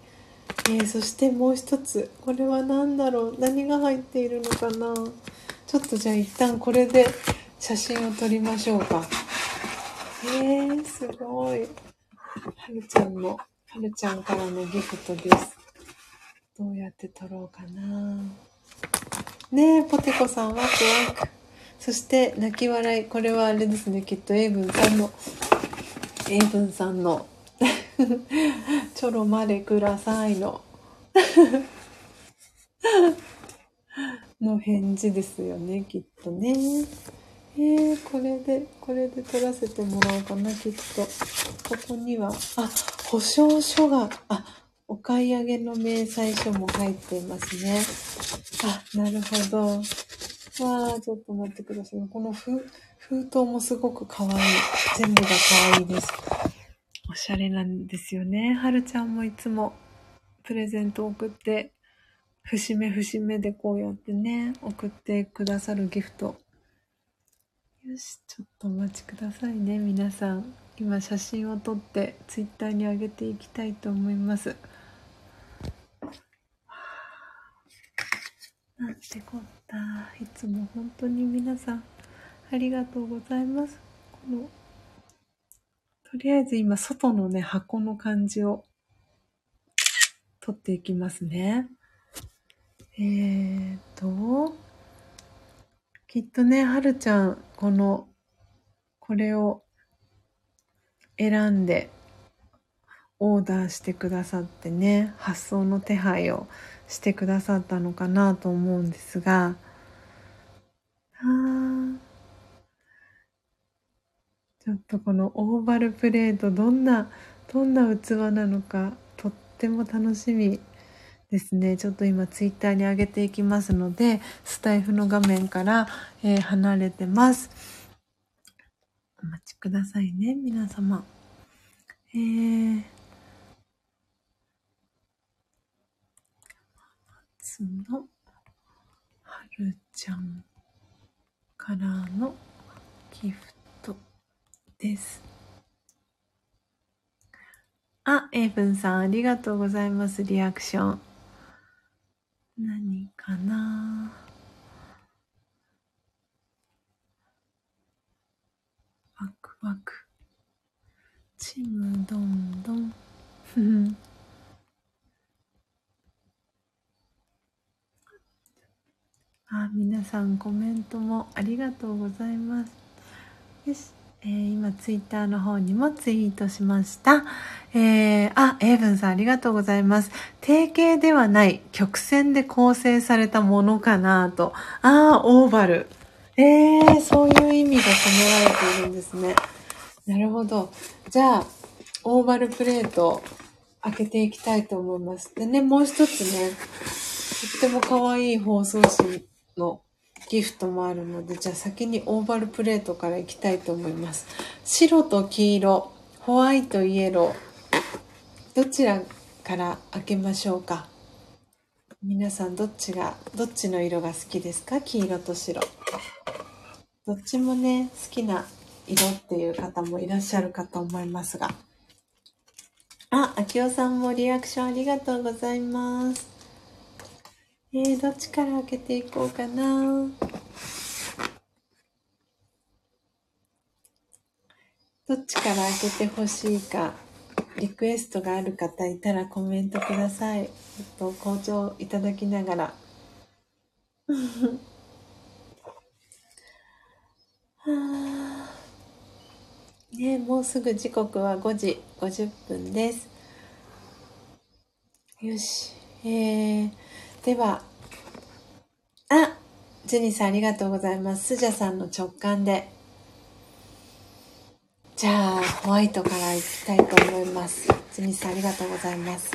[0.69, 2.11] えー、そしてもう一つ。
[2.21, 4.93] これは何だろう何が入っているのかな
[5.67, 7.07] ちょっとじゃあ一旦これで
[7.63, 9.07] 写真を撮りましょうか。
[10.25, 11.61] えー、すごい。
[11.61, 11.67] は
[12.69, 13.47] るちゃんの、は
[13.81, 15.57] るちゃんからのギフトです。
[16.59, 18.17] どうやって撮ろうかな。
[19.53, 20.67] ねえ、ポテコさんワクワ
[21.25, 21.29] ク。
[21.79, 23.05] そして泣き笑い。
[23.05, 24.03] これはあれですね。
[24.03, 25.13] きっとエイブンさんの、
[26.31, 27.29] エイブンさんの
[28.97, 30.63] ちょろまれくださいの
[34.43, 36.57] の返事ですよね、きっとね。
[37.55, 41.03] えー、これで、これで取らせてもらおうかな、きっと。
[41.69, 42.71] ここには、あ、
[43.11, 44.45] 保証書が、あ、
[44.89, 47.83] お買い上げの明細書も入っていますね。
[48.65, 49.83] あ、なるほど。
[50.65, 52.01] わあ、ちょっと待ってください。
[52.11, 52.65] この封
[52.99, 54.33] 封筒もすごく可愛い。
[54.99, 56.09] 全部が可愛いです。
[57.11, 58.55] おしゃれなんですよね。
[58.55, 59.75] はるちゃんもいつも
[60.45, 61.73] プレゼント送って
[62.43, 66.37] 節目節目でこうやってね、送ってくださるギフト。
[67.85, 70.55] よし、ちょっとお待ちくださいね、皆さん。
[70.79, 74.55] 今写真を撮ってツイッターに上げていきたいと思います。
[78.79, 79.77] なんてこった。
[80.23, 81.83] いつも本当に皆さん
[82.53, 83.81] ありがとうございます。
[84.13, 84.49] この、
[86.05, 88.65] とりあえず今外のね、箱の感じを
[90.39, 91.67] 撮っていきますね。
[92.97, 94.55] えーと、
[96.13, 98.07] きっとね、はるちゃん、この、
[99.01, 99.63] これを
[101.17, 101.89] 選んで
[103.19, 106.47] オーダーしてくださってね、発送の手配を
[106.87, 109.57] してくださったのかなと思うんですが、
[111.15, 111.97] あ
[114.61, 117.11] ちょっとこのオーバルプレートどんな、
[117.51, 120.61] どんな器なのかとっても楽しみ。
[121.33, 121.79] ですね。
[121.79, 125.89] ちょっと今ツイッターに上げていきますので、スタイフの画面から、
[126.23, 127.49] えー、離れてます。
[129.23, 131.03] お待ちくださいね、皆様。
[132.15, 132.83] えー、
[137.41, 138.01] 松の
[139.23, 140.45] はるちゃん
[141.57, 141.79] から
[142.19, 142.35] の
[143.23, 143.41] ギフ
[143.81, 143.97] ト
[144.79, 145.25] です。
[148.05, 150.23] あ、エイブンさんありがとうございます。
[150.25, 151.12] リアクション。
[152.59, 154.13] 何かな？
[159.21, 159.93] ワクワク。
[161.39, 162.95] ちむどんどん。
[169.49, 172.73] あ、皆さんコメントもありがとうございます。
[173.67, 174.02] よし。
[174.25, 177.25] えー、今ツイッターの方にもツイートしました。
[177.75, 180.13] えー、あ、エイブンさんありがとうございます。
[180.41, 184.53] 定型ではない曲線で構成されたものかなと。
[184.81, 185.89] ああ、オーバル。
[186.37, 189.35] えー、そういう意味が込められているんですね。
[190.07, 190.73] なるほど。
[191.11, 191.47] じゃあ、
[192.05, 193.25] オーバルプレート
[193.81, 195.35] 開けていきたいと思います。
[195.35, 199.25] でね、もう一つね、とっても可愛い包装紙
[199.57, 199.81] の
[200.29, 204.27] ギフトもあるので、じゃあ先にオーバルプレートからいきたいと思います。
[204.65, 209.03] 白と黄色、ホワイト、イエロー、どちら
[209.45, 210.87] から開けましょうか？
[212.03, 214.81] 皆さんどっちがどっちの色が好きですか？
[214.81, 215.61] 黄色と白。
[217.07, 218.47] どっちもね好きな
[218.87, 221.49] 色っていう方もいらっしゃるかと思いますが。
[223.11, 226.32] あ、あきおさんもリアクションありがとうございます。
[227.75, 230.07] えー、どっちから開けていこうかな
[235.07, 236.95] どっちから開けてほしいか
[237.59, 240.47] リクエストがある方いたらコメントください。
[240.47, 242.75] ちょっと校長いただきながら。
[244.05, 244.13] は
[247.67, 248.51] あ、
[249.97, 253.09] ねもうすぐ時刻は5時50分です。
[255.21, 255.73] よし。
[256.05, 256.71] えー、
[257.25, 257.63] では、
[259.09, 259.37] あ
[259.87, 261.37] ジェニさんありがとうございます。
[261.37, 262.69] スジャさんの直感で
[264.97, 267.69] じゃあ、ホワイトからいきたいと思います。
[267.91, 269.33] つみさん、ありがとうございます。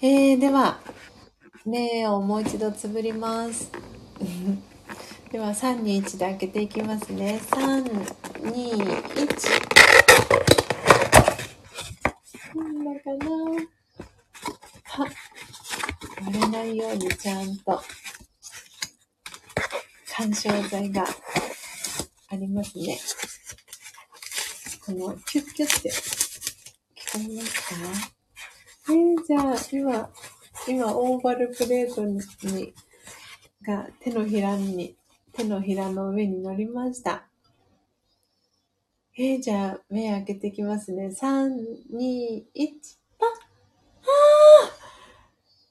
[0.00, 0.78] えー、では、
[1.64, 3.70] 目をもう一度つぶります。
[5.32, 7.40] では、3、2、1で開けていきますね。
[7.50, 7.84] 3、
[8.42, 8.76] 2、
[9.14, 9.72] 1。
[12.54, 13.26] なんだかな、
[16.52, 17.80] ないようにちゃんと、
[20.06, 21.02] 干渉剤が
[22.28, 23.00] ありますね。
[24.84, 25.94] この、キュッキュッって、聞
[27.14, 28.92] こえますか？
[28.92, 30.10] えー、じゃあ、今、
[30.68, 32.20] 今、オーバルプレートに、
[33.66, 34.94] が手のひらに、
[35.32, 37.26] 手のひらの上に乗りました。
[39.16, 41.06] えー、じゃあ、目開けてきますね。
[41.06, 41.48] 3、
[41.94, 42.72] 2、1、
[43.18, 43.28] パッ
[44.02, 44.82] あー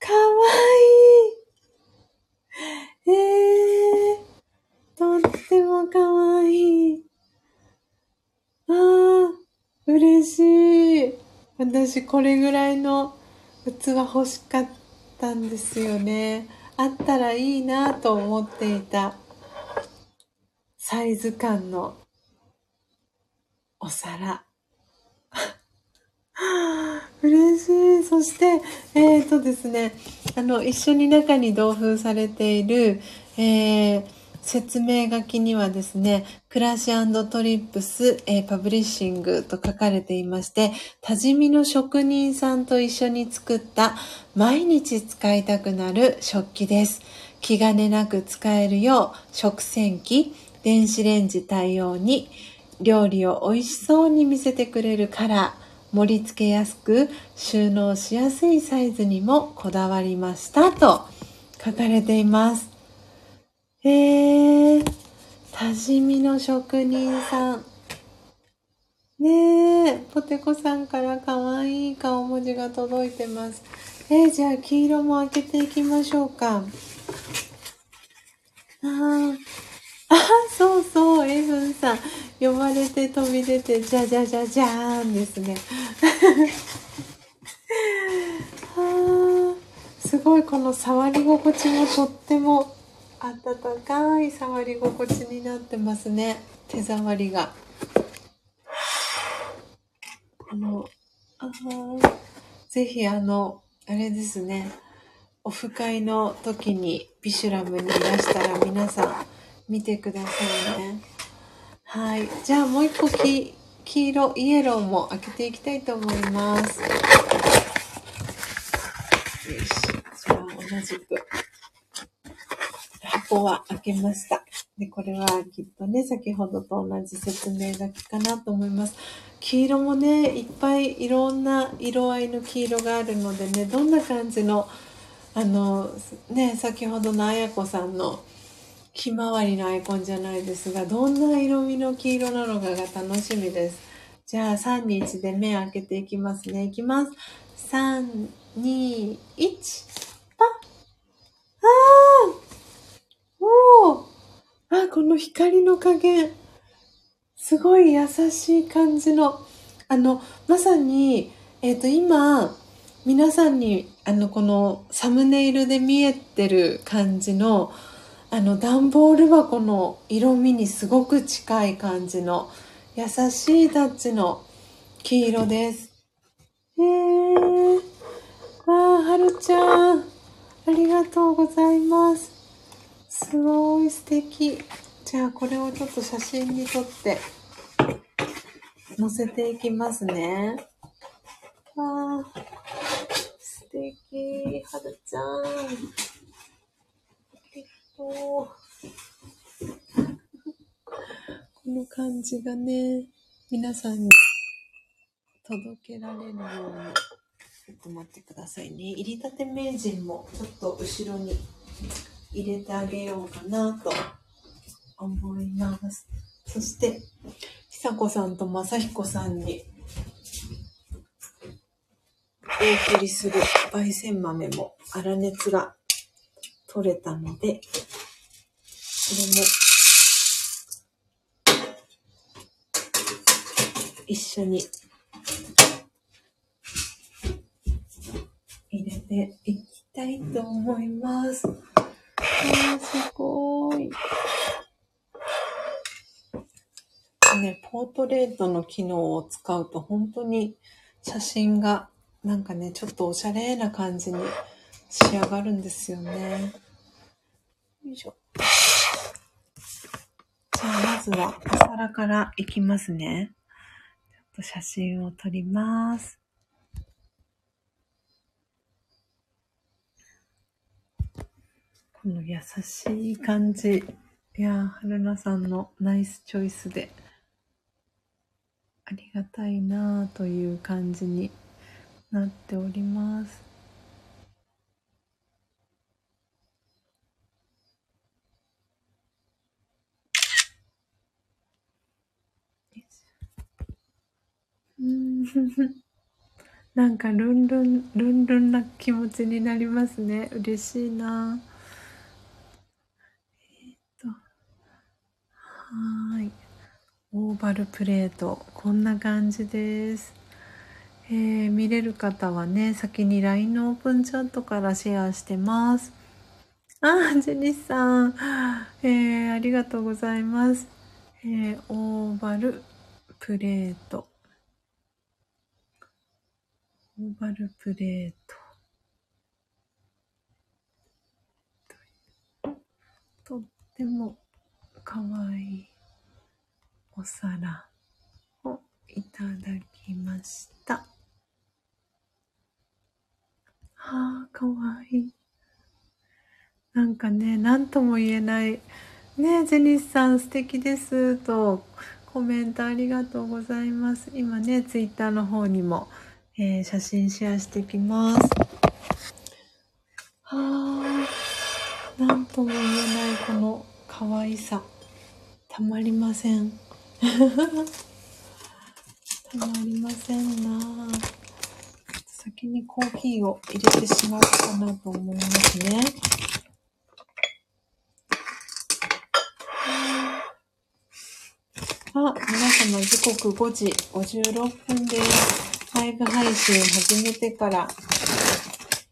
[0.04, 0.18] かわ
[3.06, 4.18] いいえー、
[4.98, 7.04] とってもかわいい。
[8.68, 9.32] ああ、
[9.86, 11.14] 嬉しい。
[11.58, 13.16] 私これぐらいの
[13.66, 14.68] 器欲しかっ
[15.20, 16.48] たんですよね。
[16.78, 19.16] あったらいいなと思っていた
[20.78, 21.98] サイズ感の
[23.80, 24.44] お皿。
[27.22, 28.04] 嬉しい。
[28.04, 28.62] そして、
[28.96, 29.94] えっ、ー、とですね、
[30.36, 33.02] あの、一緒に中に同封されている、
[33.38, 36.92] えー、説明書きにはですね、暮らし
[37.30, 40.72] トリップス、えー、パブリッシングと書かれていまして、
[41.02, 43.96] 多治見の職人さんと一緒に作った
[44.36, 47.02] 毎日使いたくなる食器です。
[47.40, 50.34] 気兼ねなく使えるよう食洗機、
[50.64, 52.30] 電子レンジ対応に
[52.82, 61.02] 料理を美味しそうに見せてくれるカラー、盛り付けやすく収納しやすいサイズにもこだわりましたと
[61.64, 62.71] 書かれています。
[63.84, 64.84] へえ、
[65.52, 67.66] 多治見の職人さん。
[69.18, 73.64] ねえ、ポテコさんから可愛い顔文字が届いてます。
[74.12, 76.58] えー、じゃあ黄色も開けていきましょうか。
[76.58, 76.64] あ
[78.84, 79.36] あ、
[80.56, 81.98] そうそう、エブンさん。
[82.40, 85.56] 呼ばれて飛び出て、じゃじゃじゃじゃーんですね。
[88.76, 92.76] は あ、すごいこの触り心地もとっても
[93.24, 96.42] 温かい触り心地になってますね。
[96.68, 97.54] 手触りが。
[100.50, 100.90] あの、
[101.38, 101.52] あ
[102.72, 104.72] ぜひあの、あれですね。
[105.44, 109.14] オフ会の時にビシュラムにいらしたら皆さん
[109.70, 110.28] 見てくださ
[110.78, 111.02] いね。
[111.84, 112.28] はい。
[112.44, 113.54] じゃあもう一個黄
[113.86, 116.82] 黄色、イエローも開けていきたいと思います。
[116.82, 116.96] よし。
[120.26, 121.51] じゃあ同じく。
[123.32, 124.44] 箱は開けました。
[124.78, 128.96] で、これはきっとね、先ほどと同じ説明書きかなと思います。
[129.40, 134.68] 黄色もね、いっぱいいろんな色合いの黄色があるのでね、どんな感じの、
[135.34, 135.90] あの、
[136.30, 138.22] ね、先ほどのあやこさんの
[138.92, 143.80] ひまわりのアイコンじゃないですが、どんな色味の黄色なのかが楽しみです。
[144.28, 146.66] じゃあ、3、2、1で目開けていきますね。
[146.66, 147.12] いきます。
[147.72, 148.28] 3、
[148.60, 149.58] 2、1、
[150.38, 150.48] パッ
[151.64, 152.52] あー
[153.42, 154.06] おー
[154.70, 156.32] あ、この光の加減。
[157.36, 159.46] すごい優しい感じの、
[159.88, 162.56] あの、まさに、えっ、ー、と、今、
[163.06, 167.72] 皆さんに、あの、このサムネイルで見えてる感じの、
[168.32, 172.50] あの、段ボール箱の色味にすごく近い感じの、
[172.96, 174.44] 優しいタッチの
[175.04, 175.92] 黄色です。
[176.80, 177.76] えー、
[178.66, 180.04] わあ、はるちゃん、あ
[180.72, 182.32] りがとうございます。
[183.08, 184.58] すごい素敵。
[185.12, 187.18] じゃあこれをちょっと写真に撮って
[188.98, 190.56] 載せていきますね。
[191.76, 192.24] わあ、
[193.38, 195.44] 素敵、はるちゃん。
[197.54, 197.66] えっ
[197.98, 198.56] と、こ
[201.66, 203.06] の感じがね、
[203.52, 204.10] 皆さんに
[205.46, 206.36] 届けられるように。
[207.66, 208.78] ちょっと待ってくださいね。
[208.78, 211.38] 入りたて名人もちょっと後ろに
[212.32, 213.92] 入れてあげようかなと
[215.02, 216.08] 思います。
[216.46, 217.02] そして、
[217.70, 219.64] 久子さんと正彦さんに
[222.44, 223.34] お送りする
[223.72, 225.76] 焙煎豆も粗熱が
[226.68, 227.62] 取れたので、こ
[229.18, 229.46] れも
[234.06, 234.62] 一緒に
[238.70, 241.42] 入れていきたいと思います。
[241.42, 241.48] す
[243.16, 243.90] ごい。
[247.36, 250.56] ね、ポートレートの機能を使うと本当に
[251.02, 251.90] 写真が
[252.24, 254.20] なんかね、ちょっとおしゃれな感じに
[254.90, 256.54] 仕上がるんですよね。
[257.84, 258.16] よいしょ。
[260.54, 263.32] じゃあまずはお皿からいきますね。
[264.12, 266.20] ちょっと写真を撮ります。
[271.94, 273.84] この優しい感じ。
[274.38, 276.92] いやー、春菜さんのナイスチョイスで、
[278.92, 281.32] ありがたいなという感じに
[282.12, 283.42] なっております。
[294.80, 295.24] う ん
[296.76, 300.30] なんかルンルン、ルンルンな気持ちになりますね。
[300.34, 301.40] 嬉しいな。
[303.40, 304.14] えっ、と、は
[306.24, 306.51] い。
[307.14, 310.14] オーバルプレート、こんな感じです。
[311.10, 315.92] えー、見れる方はね、先に LINE のオープンチャットからシェアしてます。
[316.80, 318.16] あ、ジェニスさん、
[318.82, 320.70] えー、ありがとうございます。
[321.26, 322.64] えー、オーバル
[323.20, 324.08] プレート。
[326.98, 328.32] オーバルプレー
[332.46, 332.56] ト。
[333.26, 333.44] とっ
[333.76, 334.18] ても
[334.86, 335.71] かわいい
[337.02, 337.66] お皿
[338.44, 339.30] をいただ
[339.72, 340.86] きました。
[343.74, 344.54] はあ、かわ
[344.92, 345.16] いい。
[346.76, 348.60] なんかね、なんとも言えない、
[349.18, 351.66] ねゼニスさん素敵ですと
[352.14, 354.12] コメントありがとうございます。
[354.14, 355.88] 今ね、ツイッターの方にも、
[356.38, 358.20] えー、写真シェアしてきます。
[360.22, 361.08] は
[361.98, 364.62] あ、なんとも言えないこの可愛さ。
[365.50, 366.71] たまりません。
[367.02, 367.08] た
[369.38, 370.88] まりませんな
[372.06, 375.82] 先にコーヒーを入れてしまうかなと思いますね。
[381.96, 385.74] あ、皆様時刻5時56分です。
[385.74, 387.68] ライブ配信始めてから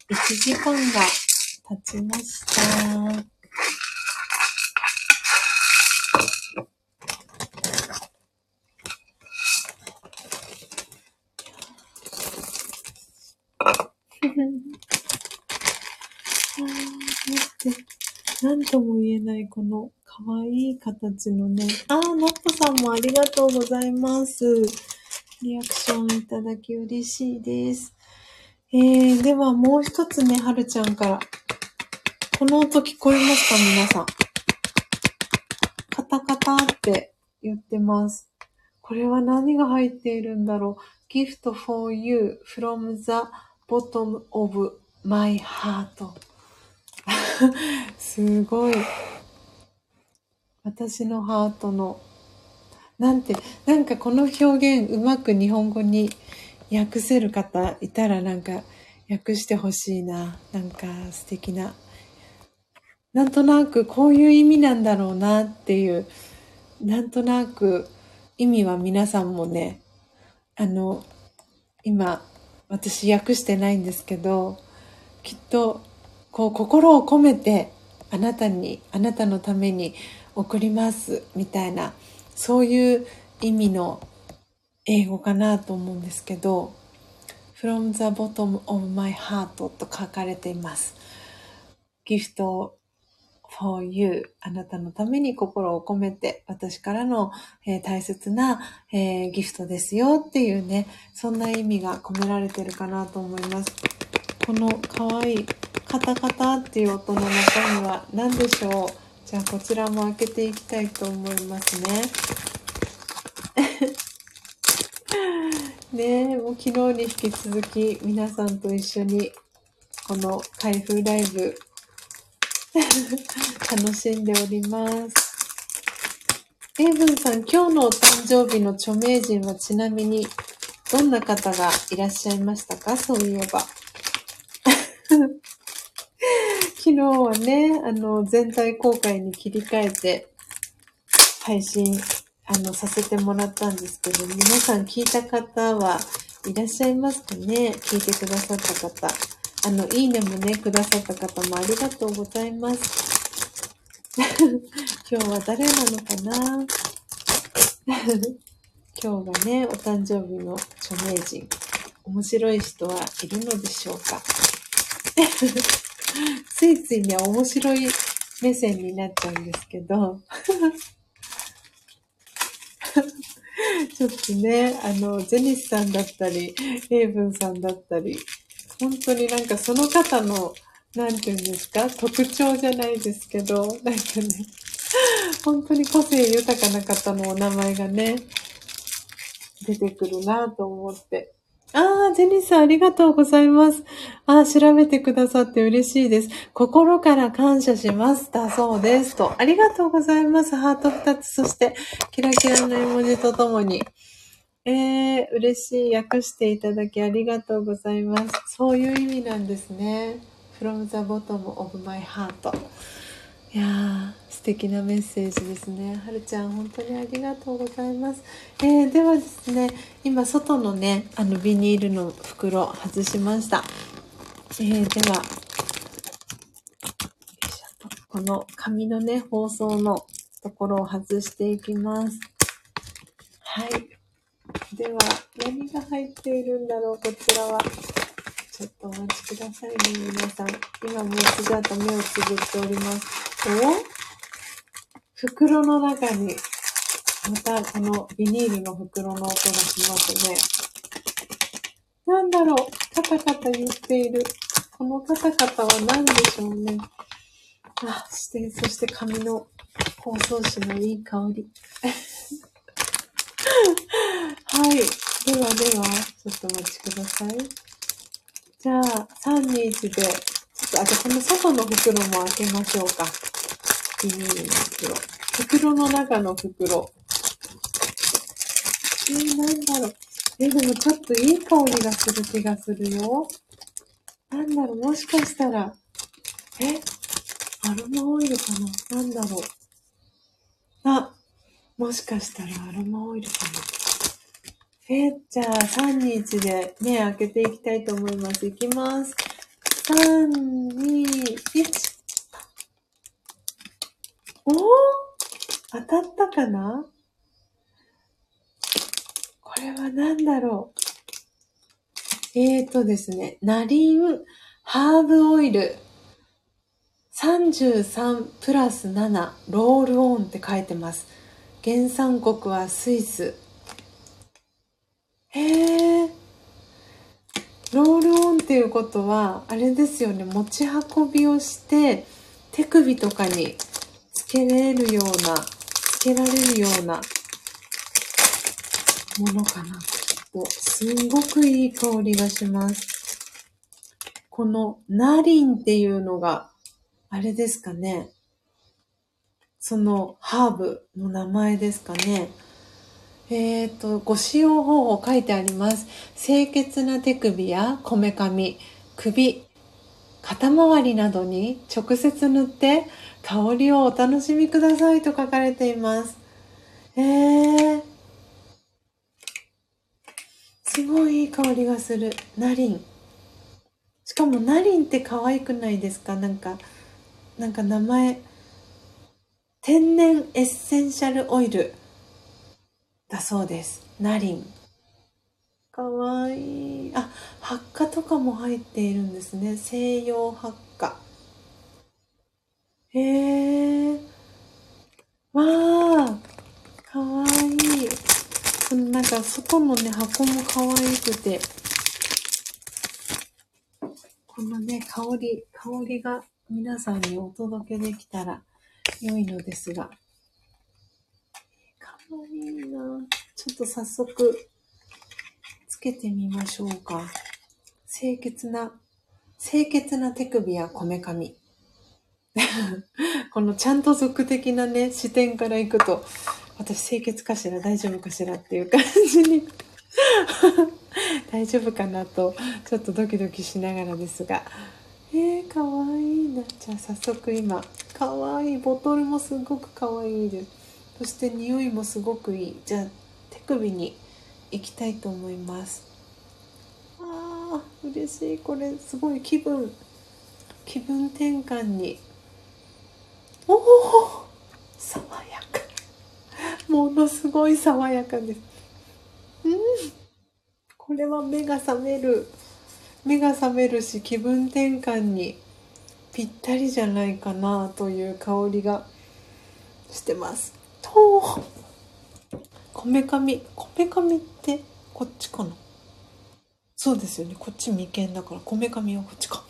[0.10, 1.01] 1時間が
[1.70, 3.39] 経ちました。
[19.10, 21.66] 言えないこのかわい形のね。
[21.88, 24.45] あー、ノッポさんもありがとうございます。
[25.41, 27.95] リアクションいただき嬉しいです。
[28.72, 31.20] えー、ではもう一つね、はるちゃんから。
[32.38, 34.05] この音聞こえますか皆さん。
[35.89, 38.30] カタカタって言ってます。
[38.82, 41.12] これは何が入っているんだろう。
[41.12, 43.12] gift for you from the
[43.68, 46.29] bottom of my heart.
[47.98, 48.74] すごい。
[50.64, 52.00] 私のハートの。
[52.98, 53.36] なんて、
[53.66, 56.10] なんかこの表現うまく日本語に
[56.72, 58.64] 訳せる方いたらなんか
[59.10, 60.38] 訳してほしいな。
[60.52, 61.74] なんか素敵な。
[63.14, 66.06] なんとなくこういう意味なんだろうなっていう、
[66.82, 67.88] なんとなく
[68.38, 69.82] 意味は皆さんもね、
[70.56, 71.04] あの、
[71.84, 72.22] 今
[72.68, 74.60] 私訳してないんですけど、
[75.24, 75.89] きっと
[76.40, 77.74] こう心を込めて
[78.12, 79.94] あなたに、あなたのために
[80.36, 81.92] 送りますみたいな、
[82.34, 83.06] そういう
[83.42, 84.00] 意味の
[84.86, 86.74] 英語かなと思うんですけど、
[87.62, 90.96] from the bottom of my heart と書かれています。
[92.06, 92.78] ギフト
[93.60, 97.34] for you あなたのために心を込めて私からの、
[97.66, 98.62] えー、大切な、
[98.94, 103.99] えー、ギフトですよっていうね、そんな意味が込められてるかなと思います。
[104.50, 105.45] この可愛い
[105.88, 107.30] カタカタっていう音の中
[107.82, 108.89] 身は何でしょう？
[109.24, 112.02] じゃあこちらも開けていきたいと思いますね。
[115.93, 119.32] ねえ、もう昨日に引き続き皆さんと一緒に
[120.08, 121.56] この開封ライブ
[123.70, 125.30] 楽しんでおります。
[126.80, 130.28] エイブンさん、今日のお誕生日の著名人はちなみに
[130.91, 132.97] どんな方がいらっしゃいましたか？
[132.97, 133.64] そういえば。
[136.78, 140.28] 昨日はね、あの、全体公開に切り替えて、
[141.41, 141.99] 配信、
[142.45, 145.99] あの、させてもらったんですけど、皆さん聞いた方は
[146.45, 147.72] いらっしゃいますかね？
[147.76, 149.07] 聞いてくださった方。
[149.68, 153.10] あの、いいねもね、くださった方もありがとうございます。
[155.12, 156.66] 今日は誰なのかな？
[159.01, 161.47] 今日がね、お誕生日の著名人。
[162.03, 164.22] 面白い人はいるのでしょうか？
[166.56, 167.88] ついついね、面白い
[168.42, 170.20] 目線になっちゃうんですけど、
[173.96, 176.56] ちょっとね、あの、ゼニスさんだったり、
[176.90, 178.18] エイブンさんだったり、
[178.80, 180.54] 本当になんかその方の、
[180.96, 184.46] なんて言うんですか、特徴じゃないですけど、なんかね、
[185.44, 188.16] 本当に個性豊かな方のお名前がね、
[189.66, 191.39] 出てくるなと思って。
[191.74, 193.84] ああ、ジェニーさんありがとうございます。
[194.26, 196.30] ああ、調べてくださって嬉しいです。
[196.54, 198.32] 心から感謝します。
[198.32, 199.16] だそうです。
[199.16, 199.34] と。
[199.38, 200.56] ありがとうございます。
[200.56, 201.76] ハート2つ、そして
[202.12, 203.84] キラキラの絵文字とともに。
[204.66, 205.96] えー、嬉しい。
[205.96, 208.34] 訳していただきありがとうございます。
[208.48, 210.18] そういう意味なんですね。
[210.60, 212.34] from the bottom of my heart.
[213.52, 216.00] いやー、素敵なメッセージですね。
[216.06, 218.22] はるちゃん、本当にありがとうございます。
[218.62, 219.72] えー、ではですね、
[220.04, 223.64] 今、外のね、あの、ビニールの袋外しました。
[224.60, 225.24] えー、では、
[228.10, 230.06] この紙のね、包装の
[230.43, 232.20] ところを外していきます。
[233.39, 233.89] はい。
[234.76, 235.00] では、
[235.43, 237.60] 何が入っているんだろう、こちらは。
[238.52, 239.76] ちょっとお待ちくださいね、
[240.12, 240.47] 皆さん。
[240.84, 243.29] 今もうスジャータ目をつぶっております。
[243.48, 243.50] お？
[245.16, 246.36] 袋の中に、
[247.32, 250.36] またこのビニールの袋の音がしますね。
[252.06, 252.58] なんだろう？
[252.96, 254.24] カタカタ言っている。
[254.78, 256.78] このカタカタは何でしょうね。
[257.86, 259.48] あ、して、そして紙の
[260.00, 261.48] 包装紙のいい香り。
[264.46, 264.76] はい。
[265.26, 265.86] ではでは、
[266.22, 267.38] ちょっとお待ちください。
[268.60, 270.04] じゃあ、3、2、1で、
[270.72, 273.06] と、あとこの外の袋も開けましょうか。
[274.04, 274.96] ビニールの袋。
[275.44, 276.92] 袋の中の袋。
[279.10, 279.96] えー、なんだろう。
[280.40, 283.28] えー、でもちょっといい香りがする気がするよ。
[284.30, 285.74] なんだろう、もしかしたら、
[286.60, 286.80] え？
[287.68, 288.44] アロマオイルか
[288.92, 289.02] な？
[289.02, 289.42] なんだろう。
[290.84, 291.14] あ、
[291.78, 298.46] もしかしたらアロマオイルかなえじゃあ、3、2、1で目開けていきたいと思います。
[298.46, 299.14] いきます。
[299.90, 301.04] 3、2、
[301.56, 301.90] 1。
[304.46, 304.56] おー
[305.72, 306.86] 当たったかな？
[309.42, 310.76] これは何だろ
[312.36, 312.40] う？
[312.40, 314.20] えーとですね、ナリン
[314.62, 315.76] ハーブオイル
[317.16, 321.08] 33プラス7ロールオンって書いてます。
[321.64, 323.34] 原産国はスイス。
[325.30, 326.19] へえ。
[327.74, 332.06] ロールオンっていうことは、あれですよね、持ち運びをして、
[332.52, 333.56] 手首とかに
[334.12, 337.00] つけれるような、つけられるような
[339.20, 339.80] ものかな、
[340.50, 342.88] すんごくいい香りがします。
[344.30, 346.50] このナリンっていうのが
[347.10, 348.10] あれですかね。
[349.60, 352.32] そのハーブの名前ですかね。
[353.32, 355.86] えっ、ー、と、ご使用方法書いてあります。
[356.16, 358.58] 清潔な手首やこめかみ、
[358.96, 359.44] 首、
[360.22, 362.86] 肩周りなどに直接塗って
[363.22, 366.18] 香りをお楽しみくださいと書かれています。
[366.96, 367.82] えー、
[370.66, 372.12] すごいいい香りがする。
[372.38, 372.84] ナリン。
[374.06, 376.16] しかもナリンって可愛くないですか？
[376.16, 376.58] なんか、
[377.38, 378.22] なんか名前、
[379.62, 381.76] 天然エッセンシャルオイル
[383.10, 383.82] だそうです。
[383.99, 384.45] ナリン。
[385.72, 386.91] かわいい。
[386.95, 387.10] あ、
[387.41, 389.57] 発火とかも入っているんですね。
[389.57, 390.95] 西洋発火。
[392.90, 393.99] へえ。
[395.34, 396.19] わあ。
[396.86, 397.90] かわいい。
[398.69, 401.40] そのなんか外のね、箱もかわいくて。
[404.27, 408.44] このね、香り、香りが皆さんにお届けできたら
[409.02, 409.90] 良いのですが。
[412.10, 412.80] かわいいな
[413.36, 414.36] ちょっと早速、
[415.68, 417.03] つけてみましょうか。
[417.88, 418.72] 清潔な、
[419.40, 421.36] 清潔な手首やこめかみ。
[423.31, 426.03] このちゃんと俗的なね、視点からいくと、
[426.57, 429.48] 私清潔かしら大丈夫かしらっていう感じに
[431.31, 432.36] 大丈夫かなと、
[432.68, 434.44] ちょっとドキドキしながらですが、
[435.14, 436.41] えー、かわいいな。
[436.60, 437.64] じゃあ早速今、
[437.94, 438.57] かわいい。
[438.57, 440.59] ボトルもすごくかわいいです。
[441.00, 442.62] そして匂いもすごくいい。
[442.66, 442.86] じゃあ
[443.30, 443.96] 手首に
[444.52, 445.88] 行きたいと思います。
[447.00, 448.38] ああ、嬉しい。
[448.40, 449.72] これすごい気分、
[450.66, 451.98] 気分転換に。
[453.48, 454.26] おお
[454.78, 455.00] 爽
[455.32, 455.62] やか。
[456.68, 458.40] ものすごい爽やかです。
[459.46, 459.54] うん。
[460.78, 462.28] これは目が覚める。
[463.06, 465.40] 目が覚めるし気分転換に
[466.12, 468.86] ぴったりじゃないかなという香りが
[469.90, 470.59] してます。
[470.81, 470.91] と
[472.73, 474.61] こめかみこめかみって
[474.93, 475.51] こっちかな？
[476.76, 477.35] そうですよね。
[477.38, 479.43] こっち眉間だからこめかみはこっちか。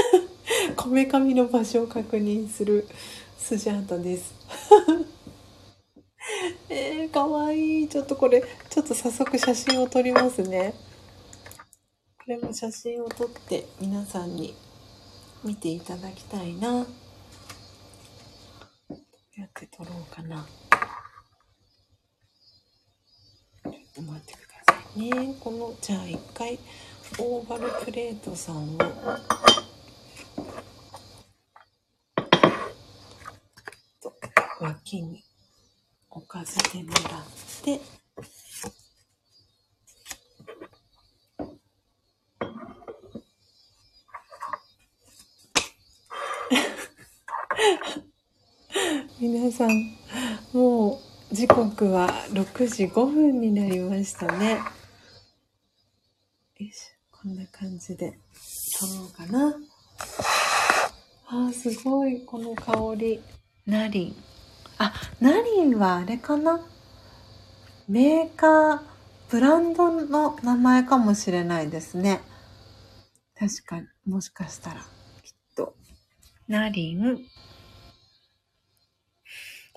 [0.76, 2.86] こめかみの場所を確認する
[3.38, 4.34] スジャータです。
[6.68, 7.88] えー、かわいい。
[7.88, 10.74] ちょっとこれちょっと早速写真を撮りますね。
[12.18, 14.54] これも写真を撮って皆さんに
[15.42, 16.86] 見ていただきたいな。
[19.34, 20.46] どうやって撮ろうかな。
[23.64, 25.34] ちょっと待ってくださいね。
[25.40, 26.58] この、じゃあ一回、
[27.18, 28.78] オーバルプレートさんを、
[34.02, 34.14] と
[34.60, 35.24] 脇に
[36.10, 37.24] 置かせてもらっ
[37.64, 37.80] て、
[49.20, 49.96] 皆さん、
[50.52, 51.00] も
[51.30, 54.60] う時刻は6時5分になりましたね。
[56.58, 58.18] よし、こんな感じで
[58.78, 59.56] 撮ろうかな。
[61.26, 63.20] あー、すごい、この香り。
[63.66, 64.16] ナリン。
[64.78, 66.60] あ、ナリンはあれかな？
[67.88, 68.80] メーカー、
[69.30, 72.20] ブランドの名前かもしれないですね。
[73.38, 74.80] 確かに、もしかしたら
[75.22, 75.74] きっと。
[76.48, 77.18] ナリン。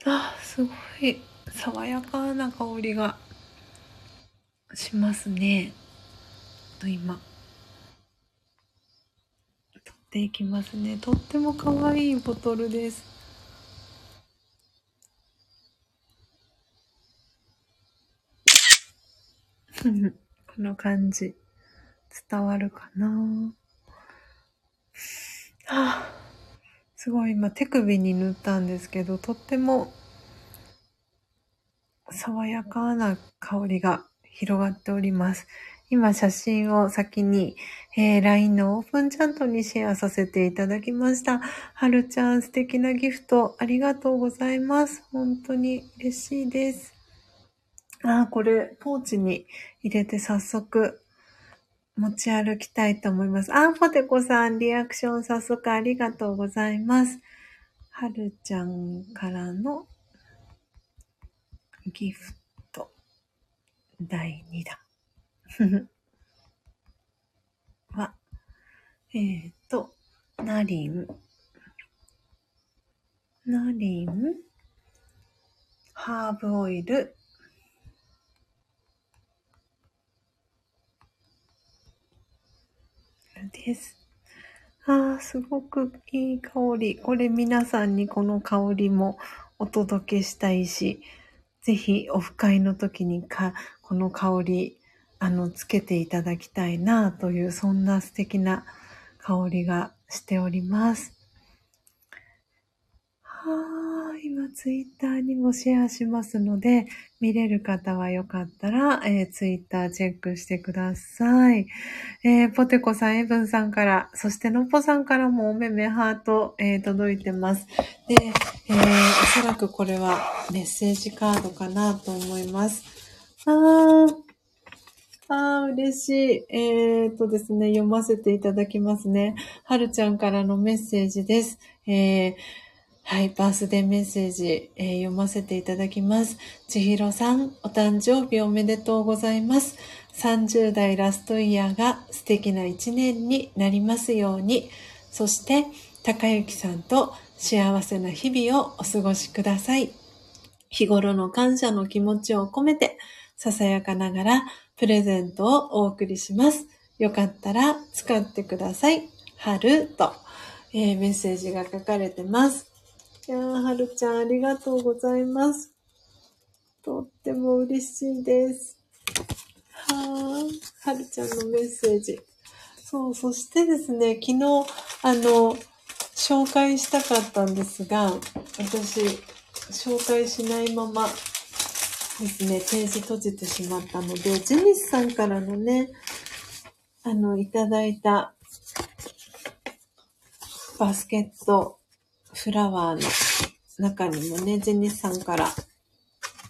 [0.05, 0.71] あ、すご
[1.01, 1.19] い
[1.51, 3.17] 爽やかな香りが
[4.73, 5.73] しますね。
[6.83, 7.19] 今、
[9.83, 10.97] 取っていきますね。
[11.01, 13.03] とっても可愛いボトルです。
[20.55, 21.35] この感じ、
[22.29, 23.53] 伝わるかな？
[25.67, 26.24] あ、
[27.05, 29.93] すごい今手首に塗ったんですけど、とっても
[32.09, 35.45] 爽やかな香りが広がっております。
[35.91, 37.57] 今写真を先に、
[37.95, 41.41] えー、LINE のオープンチャットにシェアさせていただきました。
[41.75, 45.03] はるちゃん素敵なギフトありがとうございます。
[45.11, 46.95] 本当に嬉しいです。
[48.01, 49.45] あ、これポーチに
[49.83, 51.04] 入れて早速
[51.97, 53.53] 持ち歩きたいと思います。
[53.53, 57.21] あ、ポテコさん、リアクション早速ありがとうございます。
[57.89, 59.87] はるちゃんからの
[61.93, 62.33] ギフ
[62.73, 62.91] ト
[64.01, 64.63] 第2
[65.57, 65.89] 弾
[67.97, 68.13] は、
[69.13, 69.93] えっ、ー、と、
[70.37, 71.07] ナリン、
[73.45, 74.35] ナリン、
[75.93, 77.14] ハーブオイル、
[83.65, 83.95] です。
[84.85, 86.97] ああ、すごくいい香り。
[86.97, 89.17] これ皆さんにこの香りも
[89.57, 91.01] お届けしたいし、
[91.61, 94.77] ぜひオフ会の時にか、この香り、
[95.17, 98.65] あの、つけていただきたいなという、そんな素敵な
[99.17, 101.13] 香りがしております。
[103.23, 103.74] はあ、
[104.25, 106.87] 今ツイッターにもシェアしますので、
[107.19, 111.67] 見れる方はよかったら、えー、ツイッターチェックしてください。
[112.23, 117.67] えー、ポテコさん、エブンさんから、そしてのっぽさんからもおめめハート、えー、届いてます。
[118.07, 118.15] で、
[118.67, 120.19] えー、おそらくこれは
[120.51, 122.83] メッセージカードかなと思います。
[123.45, 124.15] あー、
[125.27, 126.45] あー、嬉しい。
[126.49, 129.35] えー、とですね、読ませていただきますね。
[129.65, 131.59] はるちゃんからのメッセージです。
[131.85, 132.64] えー
[133.07, 136.39] はい、バースデーメッセージ、えー、読ませていただきます。
[136.67, 139.77] ちひろさん、お誕生日おめでとうございます。
[140.15, 144.71] 30代ラストイヤーが素敵な一年になりますように。
[145.11, 145.65] そして、
[146.01, 149.91] 高幸さんと幸せな日々をお過ごしください。
[150.69, 152.97] 日頃の感謝の気持ちを込めて、
[153.37, 154.43] ささやかながら
[154.77, 156.65] プレゼントをお送りします。
[156.97, 159.07] よかったら使ってください。
[159.37, 160.11] 春と、
[160.73, 162.74] えー、メッセージが書かれてます。
[163.27, 165.71] いやー、はるちゃんありがとうございます。
[166.83, 168.77] とっても嬉しいです。
[169.71, 172.19] はー、はるちゃんのメッセージ。
[172.83, 174.37] そう、そしてですね、昨日、
[175.01, 175.57] あの、
[176.13, 178.11] 紹介したかったんですが、
[178.59, 179.01] 私、
[179.71, 185.89] 紹介しないままですね、ページ閉じてしまったので、ジェニスさんからのね、
[187.01, 188.35] あの、いただいた
[190.77, 191.79] バスケット
[192.35, 193.09] フラワーの
[193.79, 195.47] 中にもね、ジェニスさんから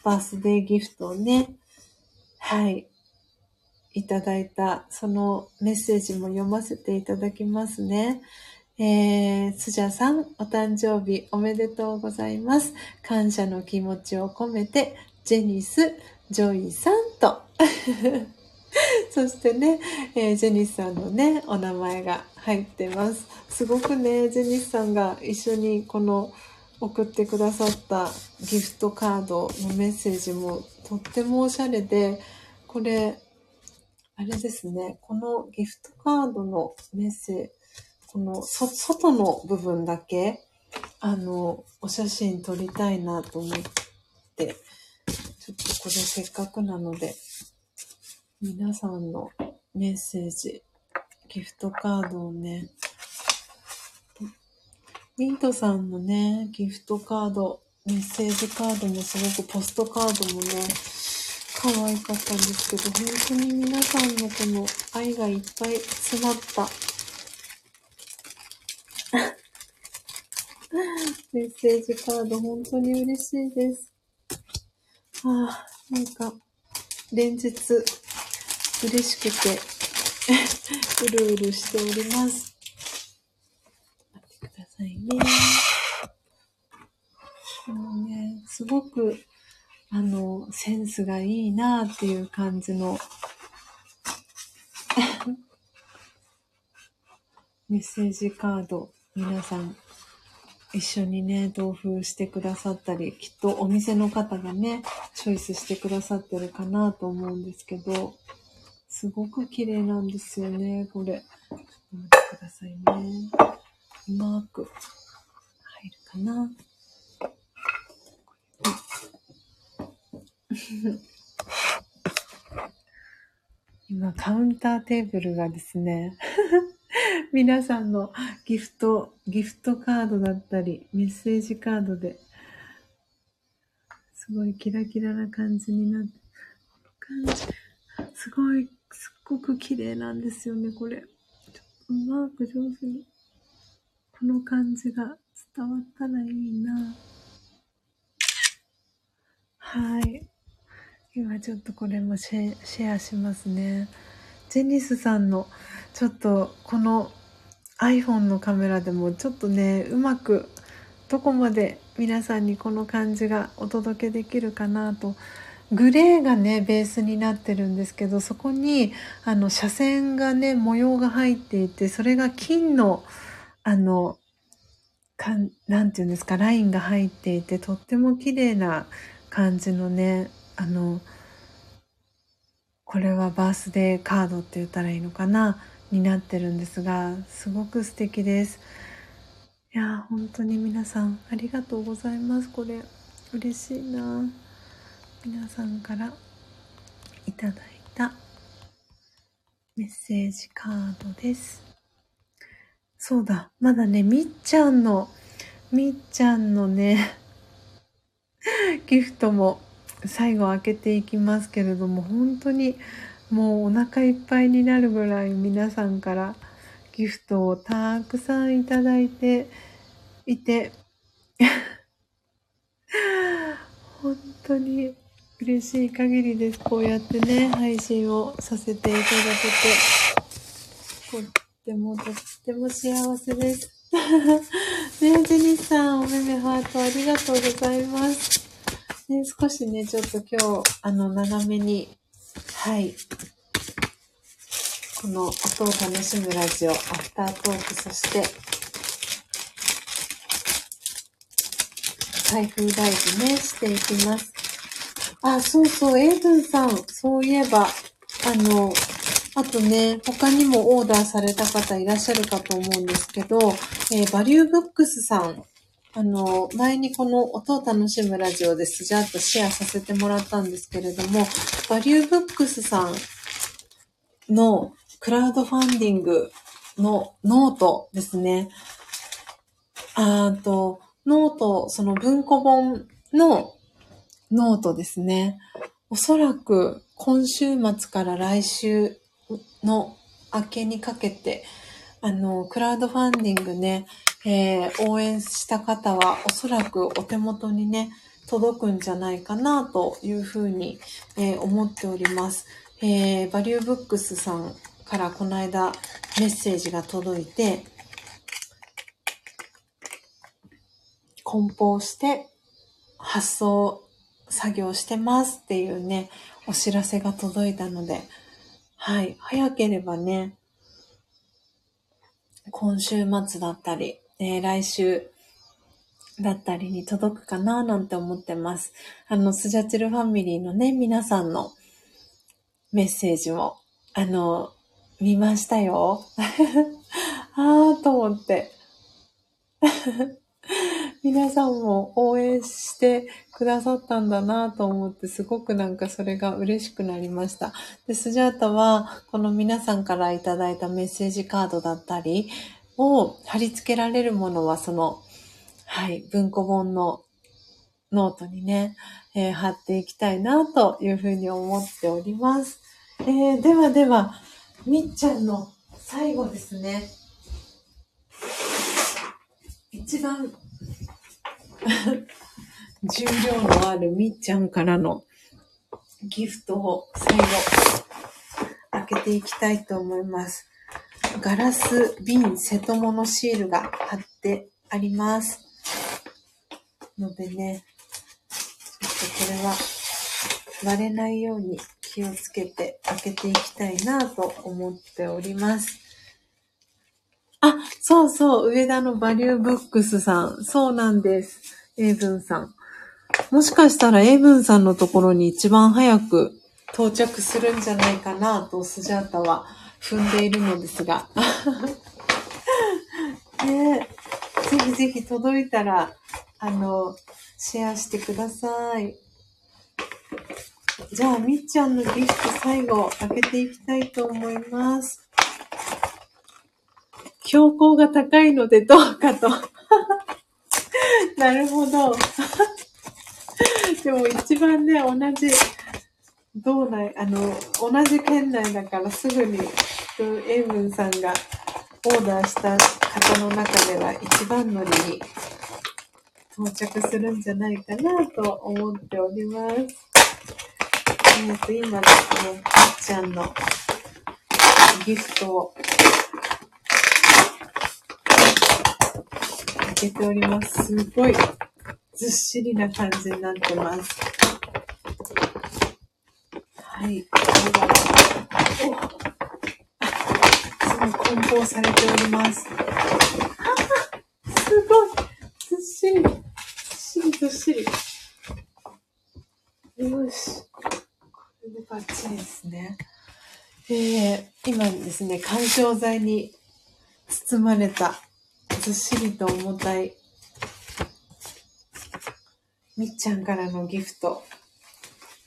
[0.03, 1.56] バースデーギフトをね、
[2.40, 2.88] はい、
[3.94, 8.22] いただいた、そのメッセージも読ませていただきますね。
[8.78, 12.74] えー、スジャさん、お誕生日おめでとうございます。
[13.03, 15.94] 感謝の気持ちを込めて、ジェニス、
[16.30, 17.41] ジョイさんと。
[19.11, 19.80] そしてね、
[20.15, 23.26] えー、ジェニスさんのね、お名前が入ってます。
[23.49, 26.34] すごくね、ジェニスさんが一緒にこの
[26.80, 28.11] 送ってくださった
[28.41, 32.19] ギフトカードのメッセージもとってもおしゃれで、
[32.68, 33.19] これ、
[34.18, 37.52] あれですね、このギフトカードのメッセージ、
[38.07, 40.41] この外の部分だけ、
[40.99, 43.52] あの、お写真撮りたいなと思っ
[44.35, 44.56] て、
[45.39, 47.15] ちょっとこれせっかくなので、
[48.48, 49.32] 皆さんの
[49.74, 50.62] メッセージ、
[51.30, 52.70] ギフトカードをね、
[55.18, 60.68] ミントさんのね、ギフトカード、メッセージカードもすごくポストカードもね、
[61.58, 66.70] 可愛かったんですけど、本当に皆さんのこの愛がいっぱい詰まった
[71.34, 73.92] メッセージカード、本当に嬉しいです。
[75.24, 76.32] ああ、なんか、
[77.12, 77.52] 連日、
[78.84, 79.57] 嬉しくて
[81.06, 82.53] うるうるしております。
[84.14, 85.07] 待ってくださいね。
[87.68, 89.23] もうね、すごく、
[89.89, 92.99] あの、センスがいいなっていう感じの
[97.69, 99.76] メッセージカード皆さん
[100.76, 104.84] 一緒にね、豆腐してくださったり、きっとお店の方がね、
[105.14, 108.15] チョイスしてくださってるかなと思うんですけど、
[108.98, 111.20] すごく綺麗なんですよね、これ。
[111.20, 111.66] ちょっと
[111.98, 112.78] 待ってくださいね。
[114.08, 114.72] うまく入
[115.90, 116.50] るかな。
[123.90, 126.18] 今、カウンターテーブルがですね、
[127.34, 128.14] 皆さんの
[128.46, 132.18] ギフト、ギフトカードだったり、メッセージカードで、
[134.14, 136.12] すごいキラキラな感じになって、
[138.14, 141.02] すごい、すっごく綺麗なんですよね、これ。
[141.02, 141.08] ちょっ
[141.88, 143.06] とうまく上手に、
[144.18, 145.18] この感じが
[145.56, 146.96] 伝わったらいいな。
[149.58, 150.22] はい。
[151.14, 153.90] 今ちょっとこれもシェシェアしますね。
[154.50, 155.48] ジェニスさんの
[155.94, 157.12] ちょっとこの
[157.80, 160.48] iPhone のカメラでもちょっとねうまく
[161.10, 165.16] どこまで皆さんにこの感じがお届けできるかなと
[165.72, 168.94] グレーがねベースになってるんですけどそこに
[169.24, 173.04] あの斜線がね模様が入っていてそれが金の
[173.64, 174.18] あの
[175.18, 175.32] か
[175.68, 178.86] なんていうんですかラインが入っていてとっても綺麗な
[179.30, 181.02] 感じのねあの
[182.84, 185.58] これはバースデーカードって言ったらいいのかな
[185.92, 188.60] になってるんですがすごく素敵です。
[189.74, 192.50] いや本当に皆さんありがとうございます。
[192.50, 192.82] これ
[193.34, 194.24] 嬉しいな
[195.26, 196.14] 皆さんから
[197.26, 197.56] いただい
[197.95, 198.14] た
[199.76, 201.64] メッセージカードです。
[202.95, 205.10] そうだまだねみっちゃんの
[205.72, 207.18] みっちゃんのね
[208.85, 209.61] ギフトも
[210.06, 212.76] 最後開けていきますけれども本当に
[213.31, 216.35] もうお腹いっぱいになるぐらい皆さんから
[216.91, 219.49] ギフトをたくさんいただいて
[220.27, 220.72] いて
[224.03, 224.95] 本当に
[225.46, 226.60] 嬉しい限りです。
[226.60, 229.06] こうやってね、配信をさせていただけて、
[231.12, 231.22] とっ
[231.64, 232.06] てもとっ
[232.44, 233.70] ても幸せです。
[233.94, 238.42] ねジェニスさん、おめめハートありがとうございます。
[239.08, 241.96] ね、少しね、ちょっと今日、あの、長めに、
[242.56, 242.96] はい。
[245.00, 248.24] この音を楽しむラジオ、アフタートーク、そして、
[252.32, 254.45] 開封大事ね、していきます。
[255.27, 257.68] あ、そうそう、エイブンさん、そういえば、あ
[258.35, 258.73] の、
[259.35, 263.38] あとね、他にもオーダーされた方いらっしゃるかと思うんですけど、
[263.91, 265.43] えー、バリューブックスさん
[265.97, 271.26] あの、前にこの音を楽しむラジオでスジャーとシェアさせてもらったんですけれども、
[271.69, 272.95] バリューブックスさん
[274.30, 276.31] のクラウドファンディング
[276.77, 278.49] のノートですね。
[279.93, 283.55] あと、ノート、その文庫本の
[284.31, 285.38] ノートですね。
[285.89, 288.97] おそらく今週末から来週
[289.64, 289.95] の
[290.34, 291.43] 明けにかけて、
[292.02, 293.85] あの、クラウドファンディングね、
[294.26, 297.91] えー、応援した方はおそらくお手元にね、
[298.27, 300.80] 届くんじゃないかなというふうに、
[301.18, 302.47] えー、思っております。
[302.81, 305.72] えー、バリューブックスさんからこの間
[306.19, 307.64] メッセージが届いて、
[311.23, 312.27] 梱包して
[312.97, 313.85] 発送
[314.30, 316.10] 作業してますっていうね、
[316.47, 318.02] お知らせが届いたので、
[318.77, 320.35] はい、早ければね、
[322.52, 325.10] 今週末だったり、えー、来週
[326.19, 328.73] だったりに届くかななんて思ってます。
[329.07, 331.52] あの、スジャチルファミリーのね、皆さんの
[332.72, 333.57] メッセージも、
[333.93, 334.52] あの、
[334.99, 336.06] 見ましたよ。
[337.35, 338.52] あーと思って。
[341.06, 347.53] 皆さんも応援してくださったんだなと思って、すごくなんかそれが嬉しくなりました。
[347.86, 352.32] で、スジャータは、この皆さんからいただいたメッセージカードだったり、
[352.76, 355.03] を貼り付けられるものは、その、
[355.68, 357.03] はい、文庫本の
[357.91, 358.76] ノートにね、
[359.14, 362.60] えー、貼っていきたいなというふうに思っております。
[363.02, 364.15] えー、ではでは、
[364.65, 366.90] みっちゃんの最後ですね。
[369.72, 370.34] 一番
[372.84, 375.04] 重量のあるみっちゃんからの
[376.04, 377.24] ギフトを最後
[378.72, 380.46] 開けていきたいと思います。
[381.22, 385.40] ガラス瓶瀬戸物シールが貼ってあります。
[387.00, 387.64] のでね、
[388.30, 389.56] ちょっとこれは
[390.66, 395.85] 割れないように気をつけて開けていきたいなと思っております。
[397.50, 400.44] あ、そうそう、上田のバリューブックスさん。
[400.44, 401.42] そうなんです。
[401.78, 402.56] エイブンさん。
[403.32, 406.34] もしかしたらエイブンさんのところに一番早く
[406.74, 409.46] 到着するんじゃないかなとスジャータは
[409.82, 411.08] 踏んでいるのですが。
[413.46, 413.88] ね
[414.50, 415.94] ぜひぜひ届いたら、
[416.40, 416.96] あの、
[417.38, 418.96] シェアしてください。
[420.92, 425.05] じゃあ、みっちゃんのギフト最後開けていきたいと思います。
[427.26, 429.30] 標高が高いのでどうかと。
[431.18, 431.95] なるほど。
[433.84, 435.30] でも一番ね、同じ、
[436.35, 439.39] 道内、あの、同じ県内だからすぐに、
[440.27, 441.14] エイブンさんが
[441.85, 445.02] オーダーした方の中では一番乗りに
[446.31, 449.56] 到着するんじゃないかなと思っております。
[451.18, 452.41] えっと、今ですね、みっ
[452.81, 453.34] ちゃんの
[454.85, 455.53] ギフトを
[459.56, 460.66] 開けております。
[460.66, 461.14] すごい
[461.94, 463.90] ずっしりな感じになってます。
[466.57, 467.03] はい。
[467.03, 467.76] これがお
[470.70, 472.41] すごい梱包されております。
[472.44, 472.49] す
[474.68, 474.90] ごい
[475.48, 476.12] ずっしりずっ
[476.78, 477.66] しりずっしり。
[479.88, 480.41] よし。
[480.52, 480.62] こ
[481.44, 482.78] れでバッチリですね。
[483.70, 486.32] えー、今ですね、干渉剤に
[487.07, 487.99] 包まれた
[488.66, 489.94] ずっしりと重たい
[492.76, 494.24] みっちゃんからのギフト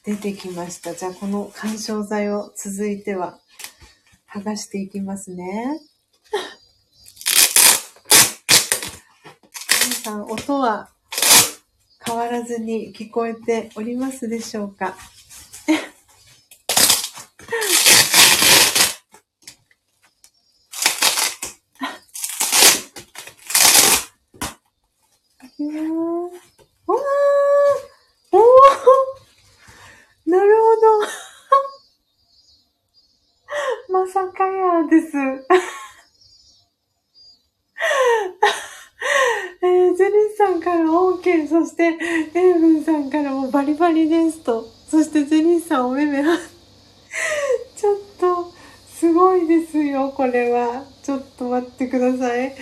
[0.05, 0.93] 出てきました。
[0.93, 3.39] じゃあこの干渉剤を続いては
[4.29, 5.81] 剥がしていきますね。
[9.85, 10.91] 皆さん音は
[12.05, 14.97] 変わらずに聞こえておりますでしょうか？
[25.61, 25.83] いきます。
[26.87, 26.99] わー
[28.31, 28.41] おー
[30.31, 30.87] なるほど。
[34.07, 35.09] まさかやです。
[39.61, 41.99] えー、ジェリーさんから OK、そして、
[42.35, 44.65] エイブンさんからもバリバリですと。
[44.89, 46.39] そしてジェリーさんお目目は、
[47.75, 48.53] ちょっと、
[48.95, 50.85] すごいですよ、これは。
[51.03, 52.55] ちょっと待ってください。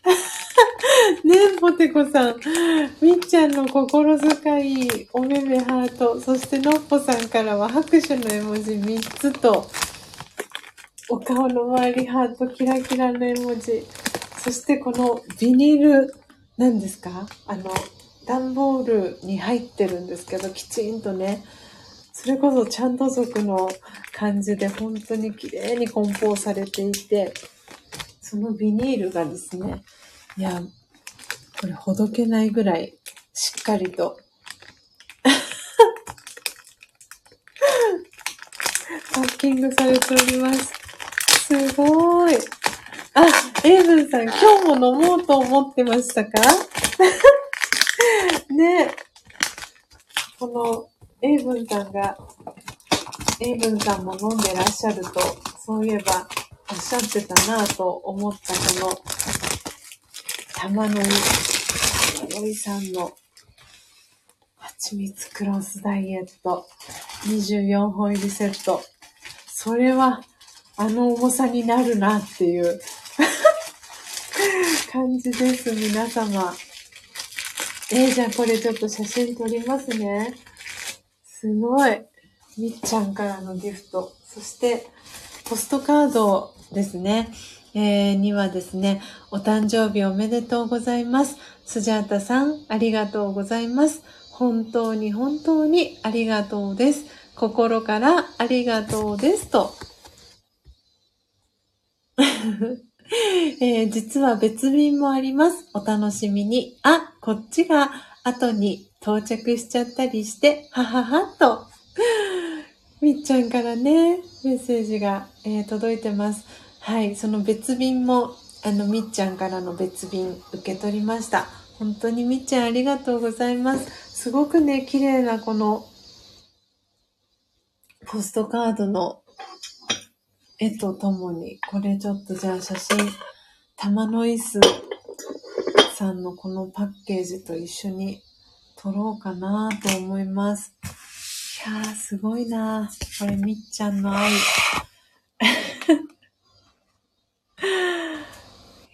[1.25, 2.41] ねえ、ポテコさん。
[3.01, 9.71] みっちゃんの心遣い、おめめハート、そしてのっぽさんからは拍手の絵文字3つと、
[11.09, 13.87] お顔の周りハート、キラキラの絵文字、
[14.45, 16.15] そしてこのビニール、
[16.59, 17.27] 何ですか？
[17.47, 17.73] あの、
[18.27, 21.43] 段ボールに入ってるんですけど、きちんとね、
[22.13, 23.71] それこそちゃんと族の
[24.13, 27.33] 感じで本当に綺麗に梱包されていて、
[28.21, 29.83] そのビニールがですね、
[30.37, 30.61] いや、
[31.61, 32.99] これほどけないぐらい
[33.33, 34.19] しっかりと
[39.15, 40.73] パッキングされております。
[41.47, 42.37] すごい。
[43.15, 43.23] あ、
[43.63, 46.31] エイブンさん、今日も飲もうと思ってましたか？
[48.51, 48.91] ね
[50.39, 50.89] この
[51.23, 52.17] エイブンさんが、
[53.41, 55.21] エイブンさんも飲んでらっしゃると、
[55.65, 56.27] そういえば
[56.73, 58.61] おっしゃってたなぁと思ったこ
[58.91, 59.03] の、
[60.57, 61.09] 玉のり、
[62.29, 63.13] 玉のりさんの、
[64.57, 66.67] 蜂蜜クロスダイエット、
[67.27, 68.83] 24本入りセット。
[69.47, 70.21] それは、
[70.77, 72.81] あの重さになるなっていう
[74.95, 76.55] 感じです、皆様。
[77.91, 80.37] えー、じゃあこれちょっと写真撮りますね。
[81.25, 82.01] すごい。
[82.57, 84.13] みっちゃんからのギフト。
[84.25, 84.87] そして、
[85.51, 87.29] ポストカードですね。
[87.75, 89.03] えー、にはですね、
[89.33, 91.39] お誕生日おめでとうございます。
[91.67, 94.05] スジャータさん、ありがとうございます。
[94.31, 97.07] 本当に本当にありがとうです。
[97.35, 99.49] 心からありがとうです。
[99.49, 99.75] と。
[103.61, 105.69] えー、実は別便もあります。
[105.75, 106.79] お楽しみに。
[106.83, 107.91] あ、こっちが
[108.23, 111.67] 後に到着しちゃったりして、はははと、
[113.01, 116.47] みっちゃんからね、メッセージが、えー、届いてます。
[116.81, 121.47] はい、その別便も、あの、みっちゃんからの別便受け取りました。
[121.79, 124.23] 本当にみっちゃんありがとうございます。
[124.23, 125.87] すごくね、綺麗なこの、
[128.07, 129.24] ポストカードの
[130.61, 132.97] 絵とともに、これちょっとじゃあ写真、
[133.77, 134.61] 玉の椅子
[135.95, 138.23] さんのこのパッケージと一緒に
[138.77, 140.73] 撮ろうかなと思います。
[141.67, 144.31] いやー、すごいなこれ、みっちゃんの愛。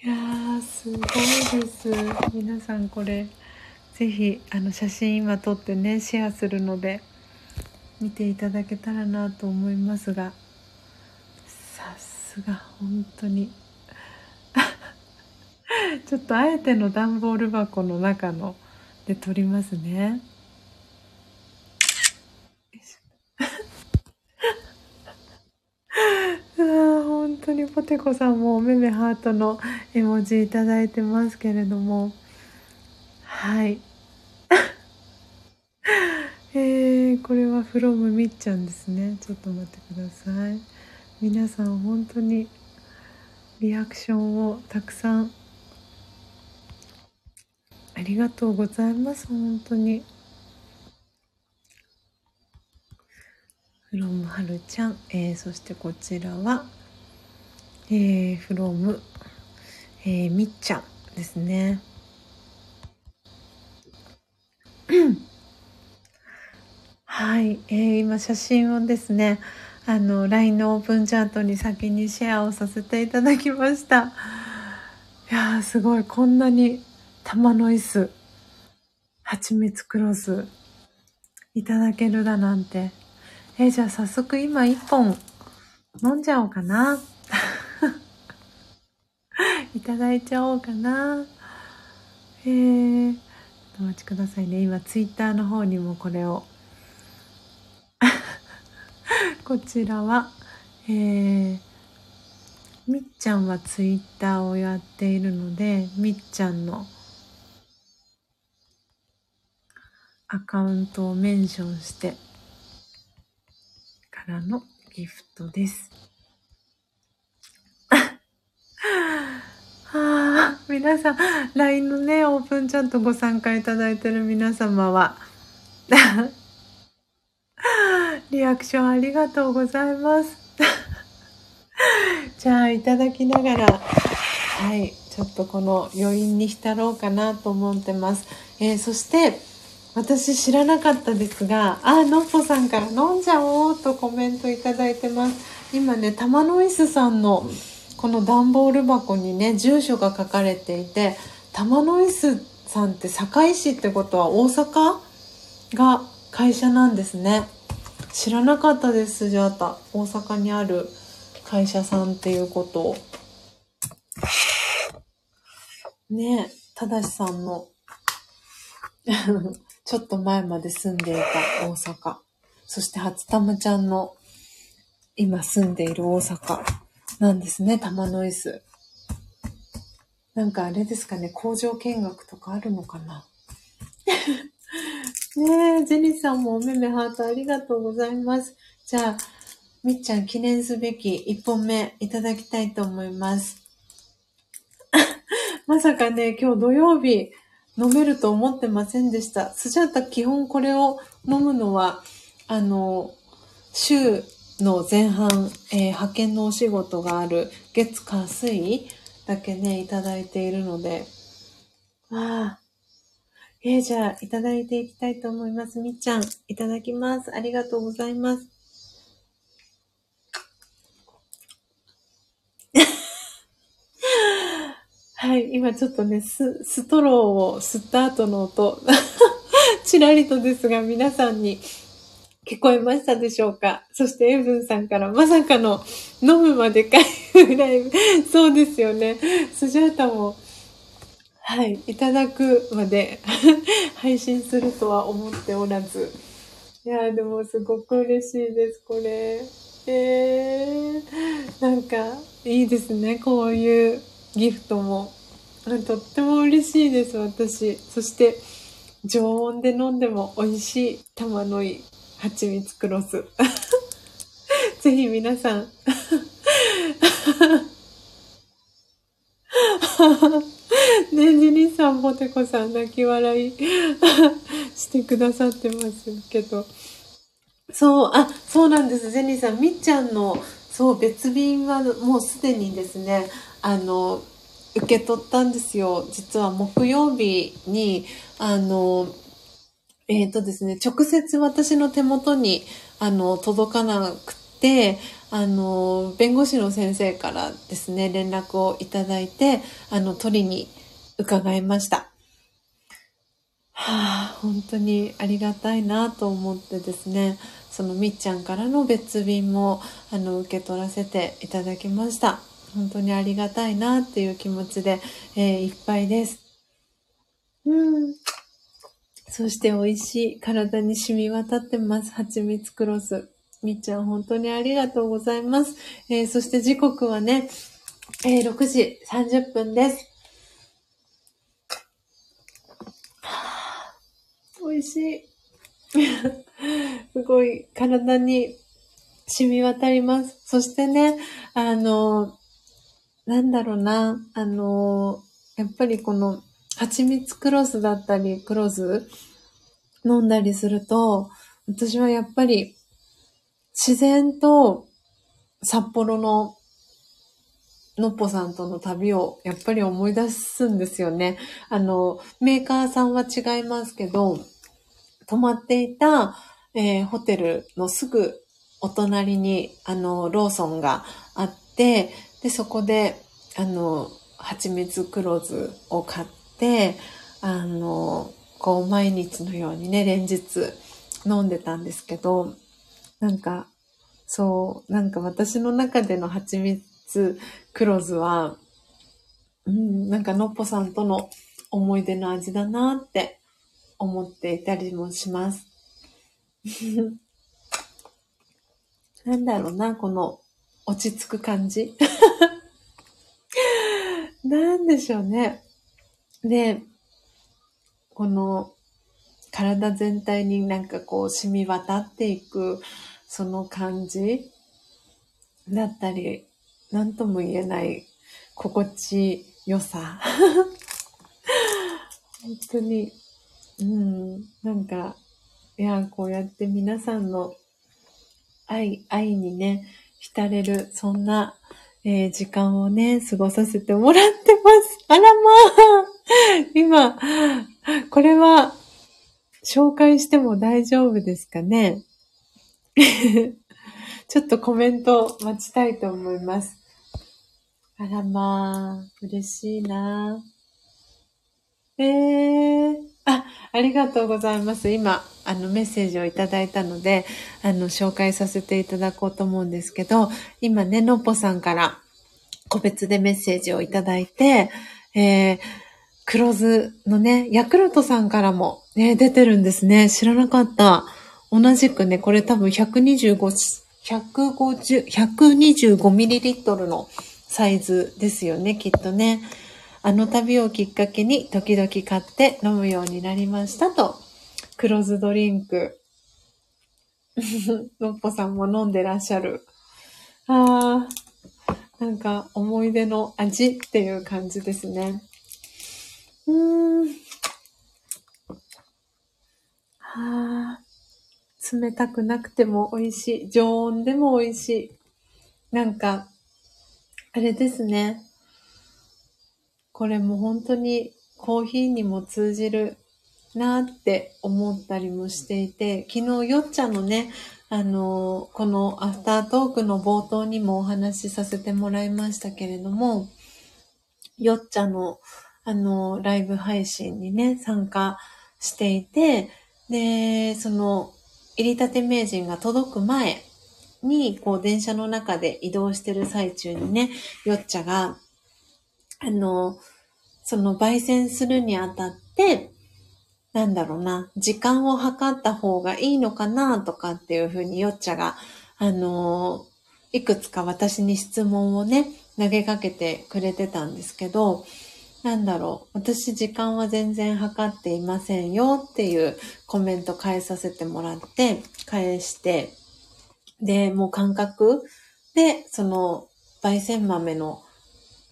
[0.02, 1.90] いやー、すごいです。
[2.32, 3.26] 皆さんこれ、
[3.92, 7.02] ぜひ、あの、写真今撮ってね、シェアするので、
[8.00, 10.32] 見ていただけたらなと思いますが、
[12.40, 13.52] が、本当に。
[16.06, 18.56] ちょっとあえての段ボール箱の中の
[19.06, 20.20] で取りますね。
[26.58, 26.62] あ
[27.04, 29.60] 本当にポテコさんもおめめハートの
[29.94, 32.12] 絵文字いただいてますけれども
[33.24, 33.80] はい
[36.54, 40.60] えー、これはフロムみっちゃんですねちょっと待ってください
[41.22, 42.48] 皆さん本当に
[43.60, 45.30] リアクションをたくさん
[47.94, 49.26] ありがとうございます。
[49.26, 50.02] 本当に。
[53.90, 56.64] フロムはるちゃん、えー、そしてこちらは、
[57.90, 59.02] えー、フロム、
[60.06, 60.82] えー、みっちゃん
[61.16, 61.82] ですね。
[67.04, 69.38] はい、えー、今写真をですね、
[69.90, 74.12] あの、LINE のオープンチャートに先にシェアをさせていただきました。
[75.30, 76.84] いやー、すごい、こんなに
[77.24, 78.10] 玉の椅子、
[79.24, 80.46] 蜂蜜クロス、
[81.54, 82.92] いただけるだなんて。
[83.58, 85.16] えー、じゃあ早速今一本
[86.04, 86.96] 飲んじゃおうかな。
[89.74, 91.26] いただいちゃおうかな。
[92.44, 93.18] えー、
[93.80, 94.62] お待ちくださいね。
[94.62, 96.44] 今ツイッターの方にもこれを
[99.50, 100.30] こちらは、
[100.88, 101.58] えー、
[102.86, 106.86] みっちゃんはツイッターをやっているので、みっちゃんの
[110.28, 112.12] アカウントをメンションして
[114.12, 114.62] からの
[114.94, 115.90] ギフトです。
[117.88, 118.20] は
[120.54, 121.16] あ、皆さん、
[121.54, 125.16] LINE のね、オープンチャットご参加いただいてる皆様は、
[128.30, 130.36] リアクションありがとうございます。
[132.38, 138.24] じゃあ、いただきながら、はい、ちょっとこの余韻に浸ろうかなと思ってます。
[138.60, 139.40] えー、そして、
[139.96, 145.34] 私知らなかったですが、あ、のっぽさんから飲んじゃおうとコメントいただいてます。
[145.72, 147.50] 今ね、玉の椅子さんの
[147.96, 151.16] この段ボール箱にね、住所が書かれていて、
[151.52, 154.98] 玉の椅子さんって堺市ってことは大阪
[155.74, 157.48] が会社なんですね。
[158.12, 160.88] 知らなかったです、じゃあ大阪にある
[161.44, 162.96] 会社さんっていうことを。
[166.10, 167.68] ねえ、ただしさんの
[169.84, 172.18] ちょっと前まで住んでいた大阪。
[172.66, 174.14] そして初玉ちゃんの
[175.16, 176.64] 今住んでいる大阪
[177.18, 178.62] なんですね、玉の椅子。
[180.34, 183.26] なんかあれですかね、工場見学とかあるのかな
[185.36, 188.56] ねえ、ジェニーさんもおめめハートありがとうございます。
[188.84, 189.16] じゃあ、
[189.84, 193.58] みっちゃん記念すべき1本目いただきたいと思います。
[195.68, 197.30] まさかね、今日土曜日、
[197.78, 199.54] 飲めると思ってませんでした。
[199.54, 202.02] スジャータ基本これを飲むのは、
[202.48, 203.14] あの、
[203.72, 204.24] 週
[204.58, 208.88] の前半、えー、派遣のお仕事がある月火水
[209.26, 211.06] だけね、いただいているので、
[212.10, 212.59] ああ、
[213.62, 215.80] えー、じゃあ、いただいていきたいと思います。
[215.80, 217.30] みっちゃん、いただきます。
[217.34, 218.48] ありがとうございます。
[225.16, 227.14] はい、今ちょっとね、ス、ストロー
[227.56, 228.80] を吸った後の音、
[229.84, 231.60] ちらりとですが皆さんに
[232.46, 233.82] 聞こえましたでしょうか？
[233.92, 235.84] そしてエブンさんからまさかの
[236.22, 237.90] 飲むまで開封ライブ。
[238.32, 239.18] そうですよね。
[239.52, 240.36] スジャータも、
[241.50, 243.18] はい、いただくまで
[243.96, 246.12] 配信するとは思っておらず。
[246.84, 249.40] いやでもすごく嬉しいです、これ。
[249.88, 251.96] えー、なんか、
[252.44, 254.00] いいですね、こういう
[254.36, 255.12] ギフトも。
[255.88, 257.76] とっても嬉しいです、私。
[257.78, 258.36] そして、
[259.04, 261.84] 常温で飲んでも美味しい玉のいい
[262.18, 263.24] 蜂蜜クロス。
[264.82, 265.68] ぜひ皆さん。
[271.80, 273.52] さん、ポテコさん、泣き笑い
[274.76, 276.66] してくださってますけど。
[277.72, 279.10] そう、あ、そうなんです。
[279.10, 280.36] ジェニーさん、みっちゃんの、
[280.70, 283.30] そう、別便はもうすでにですね、
[283.62, 284.22] あの、
[284.74, 286.06] 受け取ったんですよ。
[286.12, 288.04] 実は木曜日に、
[288.38, 289.08] あの、
[290.08, 292.62] えっ、ー、とですね、直接私の手元に、
[292.98, 294.98] あの、届かなくて、
[295.30, 300.68] あの、弁護士の先生からですね、連絡をいただいて、あの、取りに
[301.20, 302.10] 伺いました。
[303.72, 307.38] はあ、本当にありがたいなと思ってですね、
[307.70, 309.80] そのみっちゃんからの別便も、
[310.12, 312.40] あの、受け取らせていただきました。
[312.74, 315.00] 本当にありがたいなっていう気持ちで、
[315.36, 316.40] えー、いっぱいです。
[317.64, 318.14] うん。
[319.28, 320.40] そして美味しい。
[320.40, 322.12] 体に染み渡ってます。
[322.12, 323.30] 蜂蜜クロス。
[323.62, 325.76] みっちゃん本当にありがとうございます。
[326.08, 327.48] えー、そして時刻はね、
[328.24, 330.09] えー、6時30分です。
[334.70, 335.24] 美味しい。
[337.12, 338.56] すごい体に
[339.26, 340.40] 染み渡ります。
[340.46, 341.18] そしてね、
[341.54, 342.38] あの、
[343.26, 345.22] なんだろうな、あの
[345.56, 346.42] やっぱりこの、
[346.76, 349.08] 蜂蜜クロスだったり、クロズ
[350.04, 351.28] 飲んだりすると、
[351.66, 352.76] 私はやっぱり、
[353.74, 354.86] 自然と
[355.62, 356.56] 札幌の
[357.98, 361.38] のっぽさんとの旅をやっぱり思い出すんですよね。
[361.68, 364.38] あの、メーカーさんは違いますけど、
[365.30, 366.34] 泊まっていた、
[366.74, 368.34] えー、ホテルのすぐ
[368.80, 371.04] お隣に、あの、ローソンが
[371.36, 372.10] あって、
[372.42, 373.14] で、そこで、
[373.56, 376.26] あの、蜂蜜黒酢を買っ
[376.58, 376.96] て、
[377.42, 380.42] あの、こう、毎日のようにね、連日
[381.24, 382.56] 飲んでたんですけど、
[383.20, 383.68] なんか、
[384.26, 387.38] そう、なんか私の中での蜂蜜
[387.72, 388.56] 黒酢は、
[389.64, 391.30] うん、なんかのっぽさんとの
[391.70, 393.39] 思い出の味だなって
[394.00, 395.68] 思っていたりもします。
[399.24, 400.40] なんだろうな、この
[400.86, 401.94] 落ち着く感じ。
[404.42, 405.62] なんでしょうね。
[406.42, 406.82] で、
[408.14, 408.72] この
[409.50, 412.80] 体全体になんかこう染み渡っていく
[413.26, 414.50] その感じ
[415.68, 416.46] だったり、
[416.90, 418.06] なんとも言えない
[418.54, 420.20] 心地よさ。
[422.42, 423.12] 本当に、
[423.80, 425.16] うん、なんか、
[425.78, 427.54] いや、こうやって皆さんの
[428.66, 429.86] 愛、愛にね、
[430.18, 431.54] 浸れる、そんな、
[432.04, 435.04] えー、時間をね、過ごさせてもらってます。
[435.08, 436.06] あらまあ。
[436.74, 437.18] 今、
[438.10, 438.74] これは、
[439.64, 442.02] 紹介しても大丈夫ですかね？
[444.28, 446.76] ちょっとコメント待ちたいと思います。
[447.98, 450.42] あらまあ、嬉しいな。
[451.98, 454.90] えー、あ、ありがとうございます。
[454.90, 457.26] 今、あの、メッセージをいただいたので、
[457.62, 460.30] あの、紹介させていただこうと思うんですけど、
[460.60, 461.98] 今ね、のっぽさんから
[462.68, 464.70] 個別でメッセージをいただいて、
[465.14, 465.58] えー、
[466.24, 470.08] 黒酢のね、ヤクルトさんからもね、出てるんですね。
[470.08, 471.04] 知らなかった。
[471.50, 473.36] 同じくね、これ多分125、
[474.04, 477.08] 150、125ミリリットルの
[477.48, 479.40] サイズですよね、きっとね。
[480.02, 484.14] あの旅をきっかけに時々買って飲むようになりましたと、
[484.78, 486.00] 黒酢ドリンク。
[488.00, 489.66] のっぽさんも飲んでらっしゃる。
[490.46, 495.22] ああ、なんか思い出の味っていう感じですね。
[496.46, 497.08] うーん。
[499.98, 500.80] はあ、
[501.76, 503.50] 冷たくなくても美味しい。
[503.50, 504.90] 常温でも美味しい。
[505.72, 506.26] なんか、
[507.32, 508.29] あれですね。
[510.00, 512.96] これも本当にコーヒーにも通じる
[513.54, 517.30] なって思ったりもしていて、昨日よっちゃんのね、
[517.68, 523.28] あの、このアフタートークの冒頭にもお話しさせてもらいましたけれども、
[524.38, 525.18] よっちゃんの
[525.64, 528.16] あの、ライブ配信にね、参加
[528.58, 529.50] していて、
[529.90, 531.12] で、その、
[531.58, 533.44] 入りたて名人が届く前
[534.02, 537.10] に、こう、電車の中で移動してる最中にね、
[537.44, 538.16] よっちゃが、
[539.20, 539.78] あの、
[540.42, 542.70] その焙煎するにあたって、
[543.52, 548.36] なんだろうな、時間を計った方がいいのかなとかっていうふうによっちゃが、
[548.78, 549.66] あの、
[550.12, 552.06] いくつか私に質問をね、
[552.38, 554.64] 投げかけてくれてたんですけど、
[555.22, 559.36] なんだろう、私時間は全然測っていませんよっていう
[559.66, 562.70] コメント返させてもらって、返して、
[563.60, 564.82] で、もう感覚
[565.34, 566.26] で、その、
[566.62, 567.62] 焙煎豆の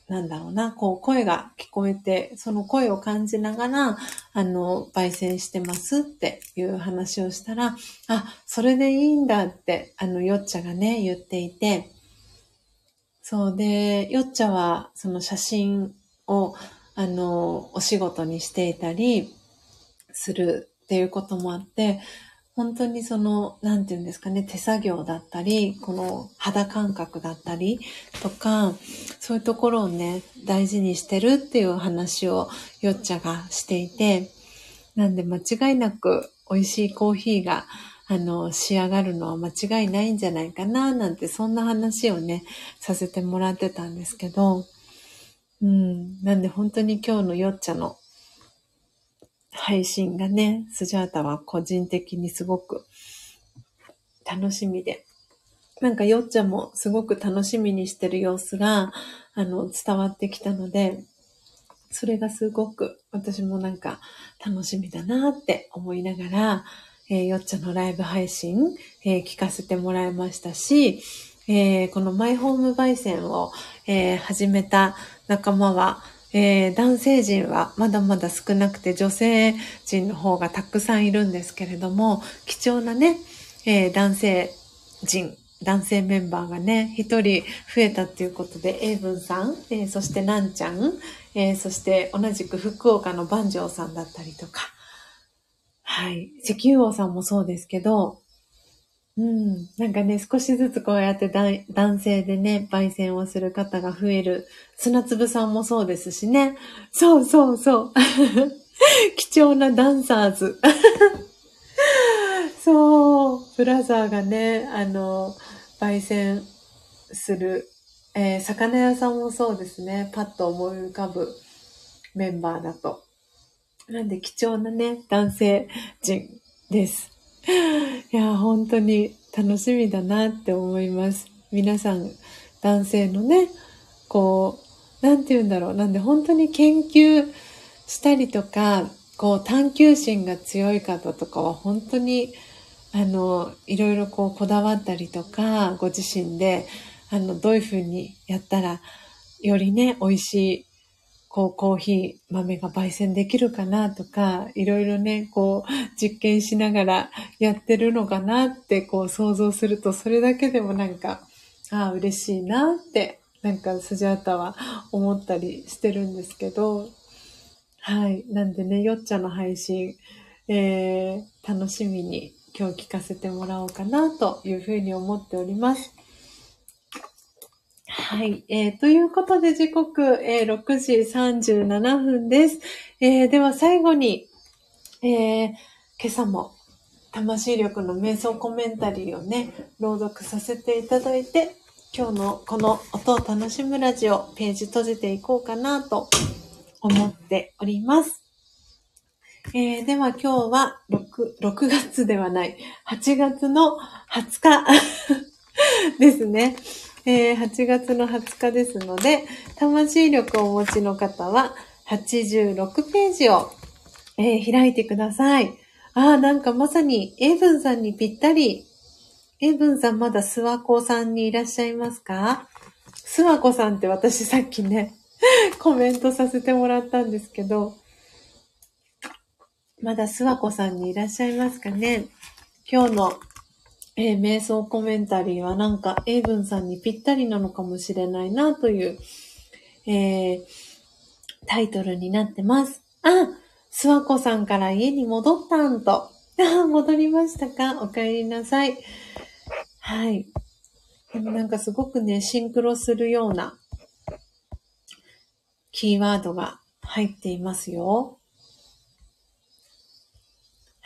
[0.09, 3.99] なんだろうな、こう声が聞こえて、その声を感じながら、
[4.33, 7.77] あの、焙煎してますっていう話をしたら、
[8.09, 11.91] あ、それでいいんだって、あの、よっちゃがね、言っていて、
[13.21, 15.95] そうで、よっちゃは、その写真
[16.27, 16.55] を、
[16.95, 19.31] あの、お仕事にしていたり
[20.13, 22.01] するっていうこともあって、
[22.59, 27.79] 本当にその、なんていうんですかね、手作業だったり、この肌感覚だったり
[28.21, 28.75] とか、
[29.21, 34.33] そういうところをね、大事にしてるっていう話をよっちゃがしていて、
[34.97, 37.65] なんで間違いなく美味しいコーヒーが、
[38.09, 42.43] あの、仕上がるのは間違いないんじゃないかな、なんてそんな話をね、
[42.81, 44.65] させてもらってたんですけど、
[45.63, 47.98] うん、なんで本当に今日のよっちゃの
[49.59, 52.85] 配信がね、スジャータは個人的にすごく
[54.25, 55.05] 楽しみで。
[55.81, 58.93] なんかよっちゃんもすごく楽しみにしてる様子が、
[59.35, 61.05] あの、伝わってきたので、
[61.91, 64.01] それがすごく私もなんか
[64.45, 66.65] 楽しみだなって思いながら、
[67.09, 71.03] えー、よっちゃんのライブ配信、えー、聞かせてもらいましたし、
[71.47, 73.53] えー、このマイホーム焙煎を、
[73.87, 74.97] え始めた
[75.29, 76.03] 仲間は、
[76.33, 79.55] えー、男性陣はまだまだ少なくて女性
[79.87, 83.19] 陣の方がたくさんいるんですけれども、貴重なね、
[83.65, 84.51] えー、男性
[85.05, 87.43] 陣、男性メンバーがね、一人
[87.75, 90.95] 増えたっていうことで、英文さん、えー、そしてなんちゃん、
[91.35, 94.63] えそして同じく福岡の万丈さんだったりとか、
[95.83, 98.21] はい、石油王さんもそうですけど、
[99.19, 99.69] うん。
[99.79, 104.47] なんかね、少しずつこうやって男性でね、焙煎をする方が増える。
[104.77, 106.57] 砂粒さんもそうですしね。
[106.93, 107.93] そうそうそう。
[109.19, 110.61] 貴重なダンサーズ。
[112.65, 113.41] そう。
[113.57, 115.35] ブラザーがね、あの、
[115.81, 116.45] 焙煎
[117.11, 117.69] する、
[118.15, 120.13] えー、魚屋さんもそうですね。
[120.15, 121.29] パッと思い浮かぶ
[122.15, 123.03] メンバーだと。
[123.89, 125.69] なんで貴重なね、男性
[126.03, 126.41] 陣
[126.71, 127.18] です。
[128.13, 131.27] いや、本当に楽しみだなって思います。
[131.53, 132.11] 皆さん、
[132.61, 133.49] 男性のね、
[134.09, 134.59] こ
[135.03, 135.75] う、なんて言うんだろう。
[135.75, 137.33] なんで本当に研究
[137.87, 142.33] したりとか、こう探求心が強い方とかは本当に
[142.93, 146.67] あのいろいろこうこだわったりとかご自身で
[147.11, 148.81] あのどういうふうにやったら
[149.41, 150.67] よりね美味しい
[151.29, 161.21] こうコーヒー豆が焙煎できるかなとかいろいろねこう実験しながらやってるのかなってこう想像するとそれだけでもなんか
[161.71, 164.57] ああ嬉しいなってなんかスジャータは
[164.91, 166.89] 思ったりしてるんですけど
[167.89, 168.23] はい。
[168.29, 169.97] なんでね、よっちゃの配信、
[170.47, 175.95] えー、楽しみに今日聞かせてもらおうかなというふうに思っております。
[177.91, 178.45] はい。
[178.51, 182.61] えー、ということで時刻、えー、6時37分です。
[183.01, 184.29] えー、では最後に、
[185.03, 185.57] え、今
[186.07, 186.53] 朝も
[187.13, 191.57] 魂力の瞑想コメンタリーをね、朗読させていただいて、
[191.97, 196.11] 今日のこの音を楽しむラジオ、ページ閉じていこうかなと
[196.83, 198.23] 思っております。
[199.55, 203.79] えー、では今日は 6, 6月ではない、8月の
[204.13, 204.67] 20日
[205.99, 206.55] ですね。
[207.11, 209.25] えー、8月の20日ですので、
[209.57, 211.55] 魂力をお持ちの方は
[211.89, 213.51] 86ページを、
[214.19, 215.55] えー、開いてください。
[215.95, 218.67] ああ、なんかまさにエイブンさんにぴったり。
[219.41, 222.47] エイブンさんまだ諏訪湖さんにいらっしゃいますか？
[223.07, 224.93] 諏訪湖さんって私さっきね、
[225.61, 227.75] コメントさせてもらったんですけど、
[229.81, 232.05] まだ諏訪子さんにいらっしゃいますかね？
[232.71, 233.19] 今日の、
[234.01, 238.97] えー、瞑想コメンタリーはなんか、エイブンさんにぴったりなのかもしれないなという、
[239.87, 240.41] えー、
[241.49, 242.81] タイトルになってます。
[243.03, 243.09] あ、
[243.73, 246.11] 諏訪子さんから家に戻ったんと。
[246.39, 247.83] あ、戻りましたか？
[247.83, 248.79] お帰りなさい。
[249.81, 250.27] はい。
[251.13, 253.59] でもなんかすごくね、シンクロするような
[255.73, 258.18] キーワードが入っていますよ。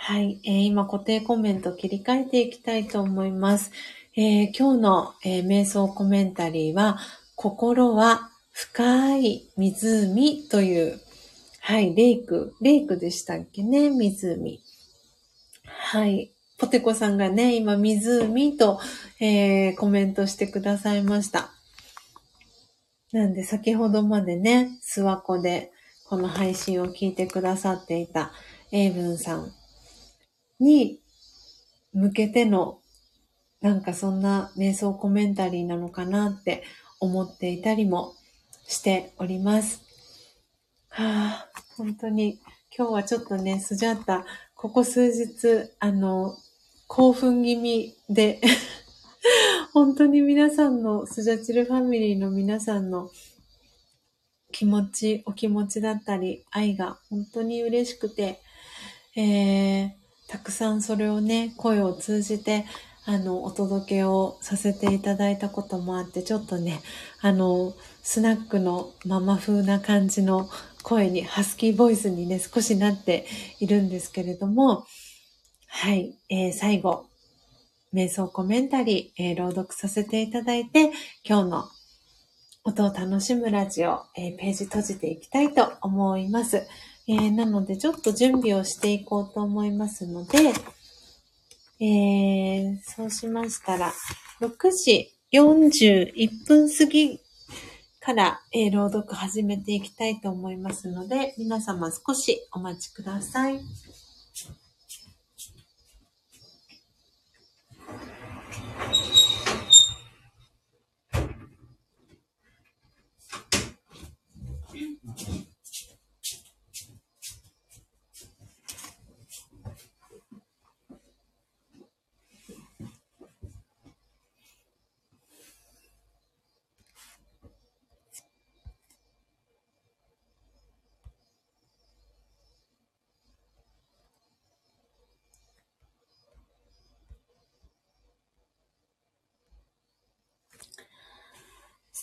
[0.05, 3.71] はい、えー、今固定コメント切り替えていきたいと思います。
[4.17, 6.99] えー、今日の、えー、瞑想コメンタリーは、
[7.37, 11.01] 心は深い湖という、
[11.61, 14.61] はい、レイク、レイクでしたっけね、湖。
[15.67, 16.33] はい。
[16.59, 18.81] ポテコさんがね、今、湖と、
[19.21, 21.53] えー、コメントしてくださいました。
[23.13, 25.71] なんで先ほどまでね、諏訪湖で
[26.09, 28.33] この配信を聞いてくださっていた
[28.73, 29.53] 英文さん
[30.63, 31.01] に
[31.93, 32.79] 向けての
[33.61, 36.65] なんかそんな瞑想コメンタリーなのかなって
[37.01, 38.15] 思っていたりも
[38.67, 39.83] しております。
[40.89, 42.41] はあ、本当に
[42.77, 44.25] 今日はちょっとね、スジャッタ、
[44.55, 46.37] ここ数日、あの、
[46.89, 48.41] 興奮気味で
[49.73, 53.11] 本当に皆さんの、スジャチルファミリーの皆さんの
[54.51, 58.41] 気持ち、お気持ちだったり、愛が本当に嬉しくて、
[59.17, 60.02] えー、
[60.33, 62.65] たくさんそれをね、声を通じて、
[63.05, 66.81] あの、お届けをさせていただいたこともあって、ちょっとね、
[67.21, 70.49] あの、スナックのママ風な感じの
[70.83, 73.27] 声に、ハスキーボイスにね、少しなって
[73.61, 74.87] いるんですけれども、
[75.69, 77.05] はい、えー、最後、
[77.93, 80.93] 瞑想コメンタリー、えー、朗読させていただいて、
[81.29, 81.69] 今日の
[82.65, 86.67] 音を楽しむラジオ、えー、ページ閉じていきたいと思います。
[87.09, 90.39] えー、なので、ちょっと準備をしていこうと思いますので、
[91.81, 93.93] えー、そうしましたら、
[94.41, 97.21] 6時41分過ぎ
[98.01, 103.61] から、えー、朗読始めていきたいと思いますので、皆様少しお待ちください。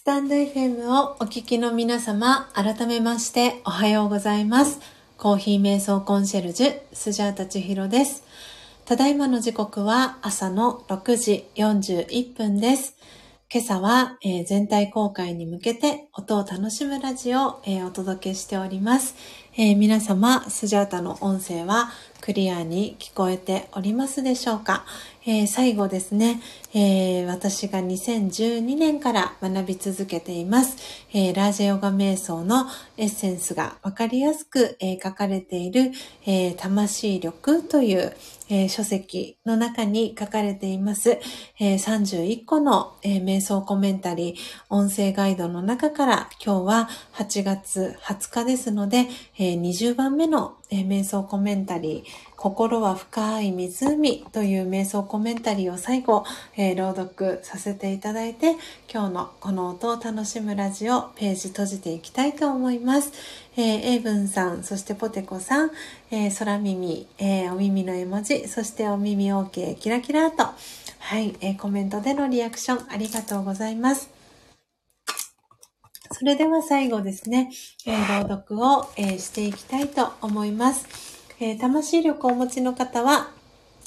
[0.10, 4.80] タンド FM をお聞きの皆様、改めましておはようございます。
[5.20, 8.24] コーヒー瞑想コンシェルジュ、スジャータチヒロです。
[8.86, 12.96] ただいまの時刻は朝の6時41分です。
[13.52, 19.16] 今朝は、えー、全体公開に向けて音を楽しむラジオを、えー、お届けしております。
[19.58, 21.90] えー、皆様、スジャータの音声は
[22.22, 24.86] クリアに聞こえておりますでしょうか、
[25.26, 26.40] え、最後ですね、
[26.76, 30.78] え、私が2012年から学び続けています、
[31.12, 32.68] え、ラージェヨガ瞑想の
[32.98, 35.92] エッセンスがわかりやすく、え書かれている、
[36.28, 38.16] え魂力という、
[38.50, 41.20] え書籍の中に書かれています、
[41.60, 44.36] え31個の、え瞑想コメンタリー、
[44.70, 49.08] 音声ガイドの中から今日は8月20日ですので、
[49.38, 56.24] え20番目の、え瞑想コメンタリー、心は深い湖という瞑想コメンタリーを最後、
[56.56, 58.56] えー、朗読させていただいて、
[58.90, 63.12] 今日のこの音を楽しむラジオページ閉じていきたいと思います。
[63.58, 65.72] えー、エイブンさん、そしてポテコさん、
[66.12, 74.10] えー、空耳、えー、お耳の絵文字、そしてお耳 OK キラキラと、はい、えー、コメントでのリアクションありがとうございます。
[76.14, 77.52] それでは最後ですね、
[77.86, 81.09] えー、朗読を、えー、していきたいと思います。
[81.42, 83.32] えー、魂力をお持ちの方は、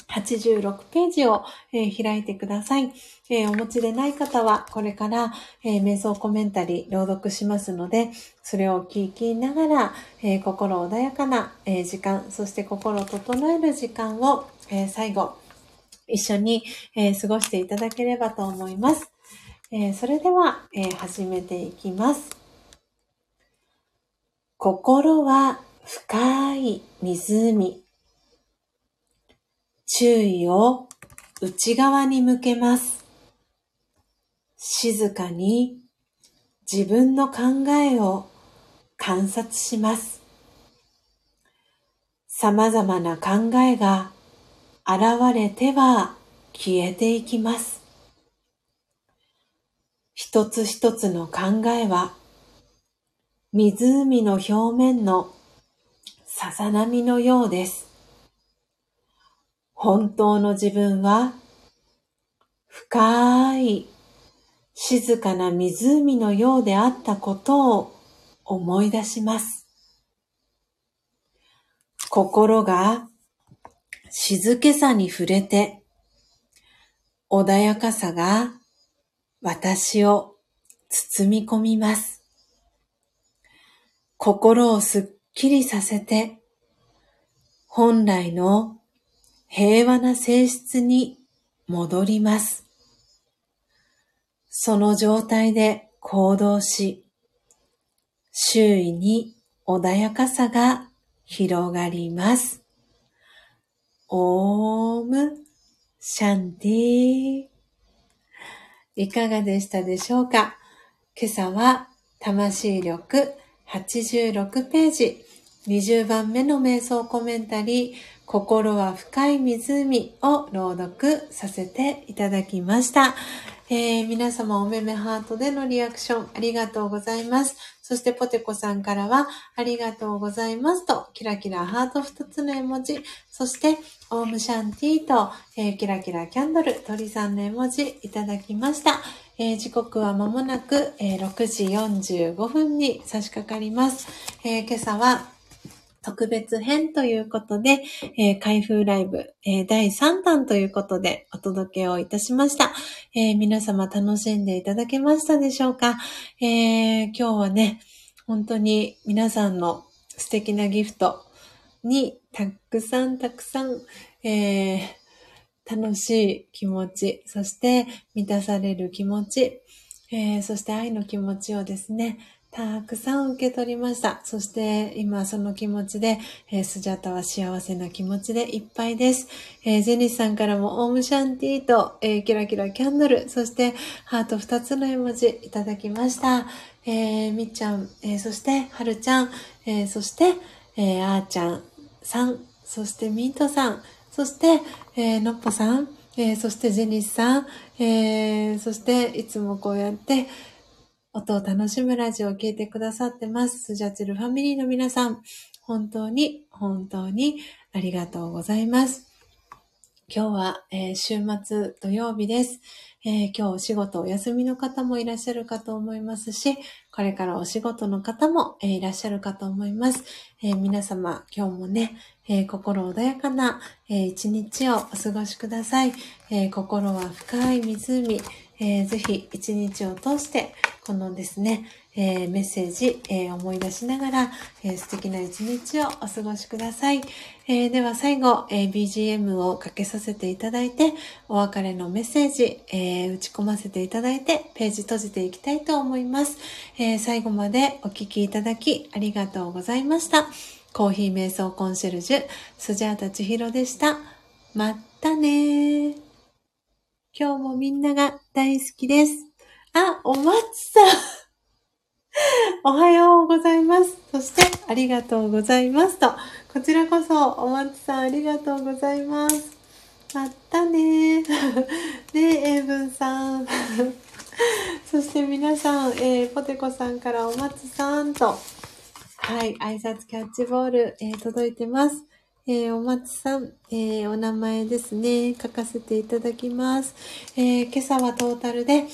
[0.09, 2.91] 86ページを、えー、開いてください、
[3.29, 8.09] えー、お持ちでない方は、これから、えー、瞑想コメンタリー朗読しますので、
[8.41, 15.37] それを聞きながら、え心穏やかな、え時間、そして心を整える時間を、え最後、
[16.07, 16.63] 一緒に、
[16.95, 19.11] え過ごしていただければと思います。
[19.71, 22.35] えそれでは、え始めていきます。
[24.57, 27.83] 心は深い湖。
[29.85, 30.87] 注意を
[31.41, 33.03] 内側に向けます。
[34.57, 35.81] 静かに
[36.71, 38.29] 自分の考えを
[38.95, 40.21] 観察します。
[42.27, 44.11] 様々な考えが
[44.87, 46.15] 現れては
[46.53, 47.81] 消えていきます。
[50.13, 52.13] 一つ一つの考えは
[53.51, 55.33] 湖の表面の
[56.43, 57.87] さざ波のようです。
[59.73, 61.31] 本当の自分は
[62.67, 63.87] 深い
[64.73, 67.95] 静かな湖のようであったことを
[68.43, 69.69] 思い出します。
[72.09, 73.07] 心が
[74.11, 75.81] 静けさに触れて
[77.31, 78.51] 穏やかさが
[79.41, 80.35] 私を
[80.89, 82.21] 包み込みます。
[84.17, 85.03] 心をすっ
[85.33, 86.39] きりさせて、
[87.67, 88.77] 本来の
[89.47, 91.17] 平和な性質に
[91.67, 92.65] 戻ります。
[94.49, 97.05] その状態で行動し、
[98.31, 99.35] 周囲に
[99.65, 100.89] 穏やかさが
[101.25, 102.63] 広がります。
[104.09, 105.37] オーム
[105.99, 107.43] シャンティ
[108.95, 110.55] いかがでしたでしょうか？
[111.19, 111.89] 今朝は
[112.19, 113.33] 魂力
[113.73, 115.25] 86ページ、
[115.67, 117.97] 20番目の瞑想コメンタリー、
[118.27, 123.15] 心は深い湖を朗読させていただきました。
[123.69, 127.55] えー、皆様おめめハートでのリアクションありがとうございます。
[127.81, 133.79] そしてポテコさんからはありがとうございますとキラキラハート2つの絵文字、そして
[134.11, 139.01] オームシャンティーと、えー、キラキラキャンドル鳥さんの絵文字いただきました。
[139.39, 144.07] えー、時刻は間もなく、えー、6時45分に差し掛かります。
[144.43, 145.27] えー、今朝は
[146.03, 147.81] 特別編ということで、
[148.17, 152.73] えー、開封ライブ、えー、第3弾ということでお届けをいたしました。
[153.15, 155.97] えー、皆様楽しんでいただけましたでしょうか、
[156.39, 157.81] え今日はね、
[158.27, 161.25] 本当に皆さんの素敵なギフト
[161.83, 163.81] にたくさんたくさん、
[164.23, 164.95] え、
[165.69, 169.61] 楽しい気持ち、そして満たされる気持ち、
[170.11, 172.19] えー、そして愛の気持ちをですね、
[172.51, 174.21] たくさん受け取りました。
[174.23, 176.19] そして今その気持ちで、
[176.51, 179.27] えー、スジャタは幸せな気持ちでいっぱいです。
[179.65, 183.73] えー、ゼニスさんからもオームシャンティーと、えー、キラキラキャンドル、そして
[184.05, 186.45] ハート2つの絵文字いただきました。
[186.85, 189.31] え、みっちゃん、え、そしてはるちゃん、
[189.65, 190.35] え、そして、
[190.77, 191.63] え、あーちゃん
[192.03, 193.83] さん、そしてミントさん、
[194.15, 194.61] そして、
[194.95, 197.47] えー、のっぽさん、えー、そしてジェニスさん、
[197.79, 200.27] えー、そしていつもこうやって
[201.13, 203.57] 音を楽しむラジオを聴いてくださってます。
[203.57, 205.23] スジャチルファミリーの皆さん、
[205.63, 207.39] 本当に本当に
[207.71, 209.07] ありがとうございます。
[210.15, 212.59] 今日は、えー、週末土曜日です、
[213.03, 216.55] えー、今日お仕事お休みの方もいらっしゃるかと思いますし、
[216.95, 220.03] これからお仕事の方も、えー、いらっしゃるかと思います。
[220.43, 221.97] え皆様、今日もね、
[222.27, 225.93] え心穏やかな、え一日をお過ごしください。
[226.29, 228.21] え心は深い湖、
[228.59, 230.53] えぜひ一日を通して、
[230.85, 231.65] このですね、
[231.95, 234.31] え、メッセージ、え、思い出しながら、
[234.63, 237.01] え、素敵な一日をお過ごしください。
[237.45, 240.93] えでは最後、え BGM をかけさせていただいて、
[241.27, 246.37] お別れのメッセージ、え打ち込ませていただいて、ページ閉じていきたいと思います。
[246.77, 250.25] え最後までお聴きいただきありがとうございました。
[250.71, 252.23] コーヒー瞑想コンシェルジュ、
[252.57, 253.97] スジャータチヒロでした。
[254.53, 255.95] まったね
[257.15, 259.17] 今日もみんなが大好きです。
[259.73, 260.31] あ、お松
[260.71, 261.22] さん
[262.63, 263.97] おはようございます。
[264.11, 266.11] そして、ありがとうございますと。
[266.51, 269.57] こちらこそ、お松さんありがとうございます。
[270.13, 271.25] またね ね
[272.13, 273.47] え、英文さん。
[274.89, 278.37] そして皆さん、えー、ポテコさんからお松さんと、
[279.17, 282.03] はい、挨拶キャッチボール、えー、届いてます。
[282.45, 286.93] えー、お松さん、えー、お名前ですね、書かせていただきます。
[287.35, 288.85] えー、今朝はトータルで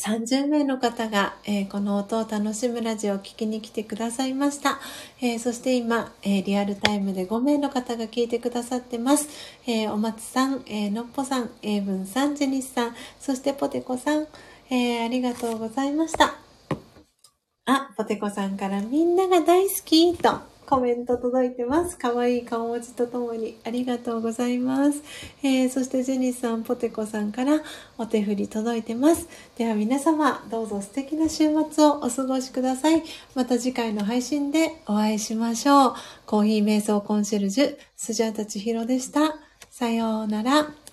[0.00, 4.80] 30名の方が、えー、この音を楽しむラジオを聴きに来てくださいました。
[5.20, 9.28] えー、そして今、え、リアルタイムで5名の方が聞いてくださってます。
[9.66, 14.26] えお松さん、えのっぽさん、英文さん、ジェニスさん、そしてポテコさん、
[14.70, 16.34] えありがとうございました。
[17.66, 20.40] あ、ポテコさんからみんなが大好きと
[20.70, 21.98] コメント届いてます。
[21.98, 25.02] かわいい顔文字とともにありがとうございます。
[25.42, 27.60] えー、そしてジェニスさん、ポテコさんから
[27.98, 29.28] お手振り届いてます。
[29.58, 33.02] では皆様、どうぞ素敵な週末をお過ごしください。
[33.34, 35.94] また次回の配信でお会いしましょう。
[36.24, 39.40] コーヒー瞑想コンシェルジュ、スジャータチヒロでした。
[39.72, 40.89] さようなら。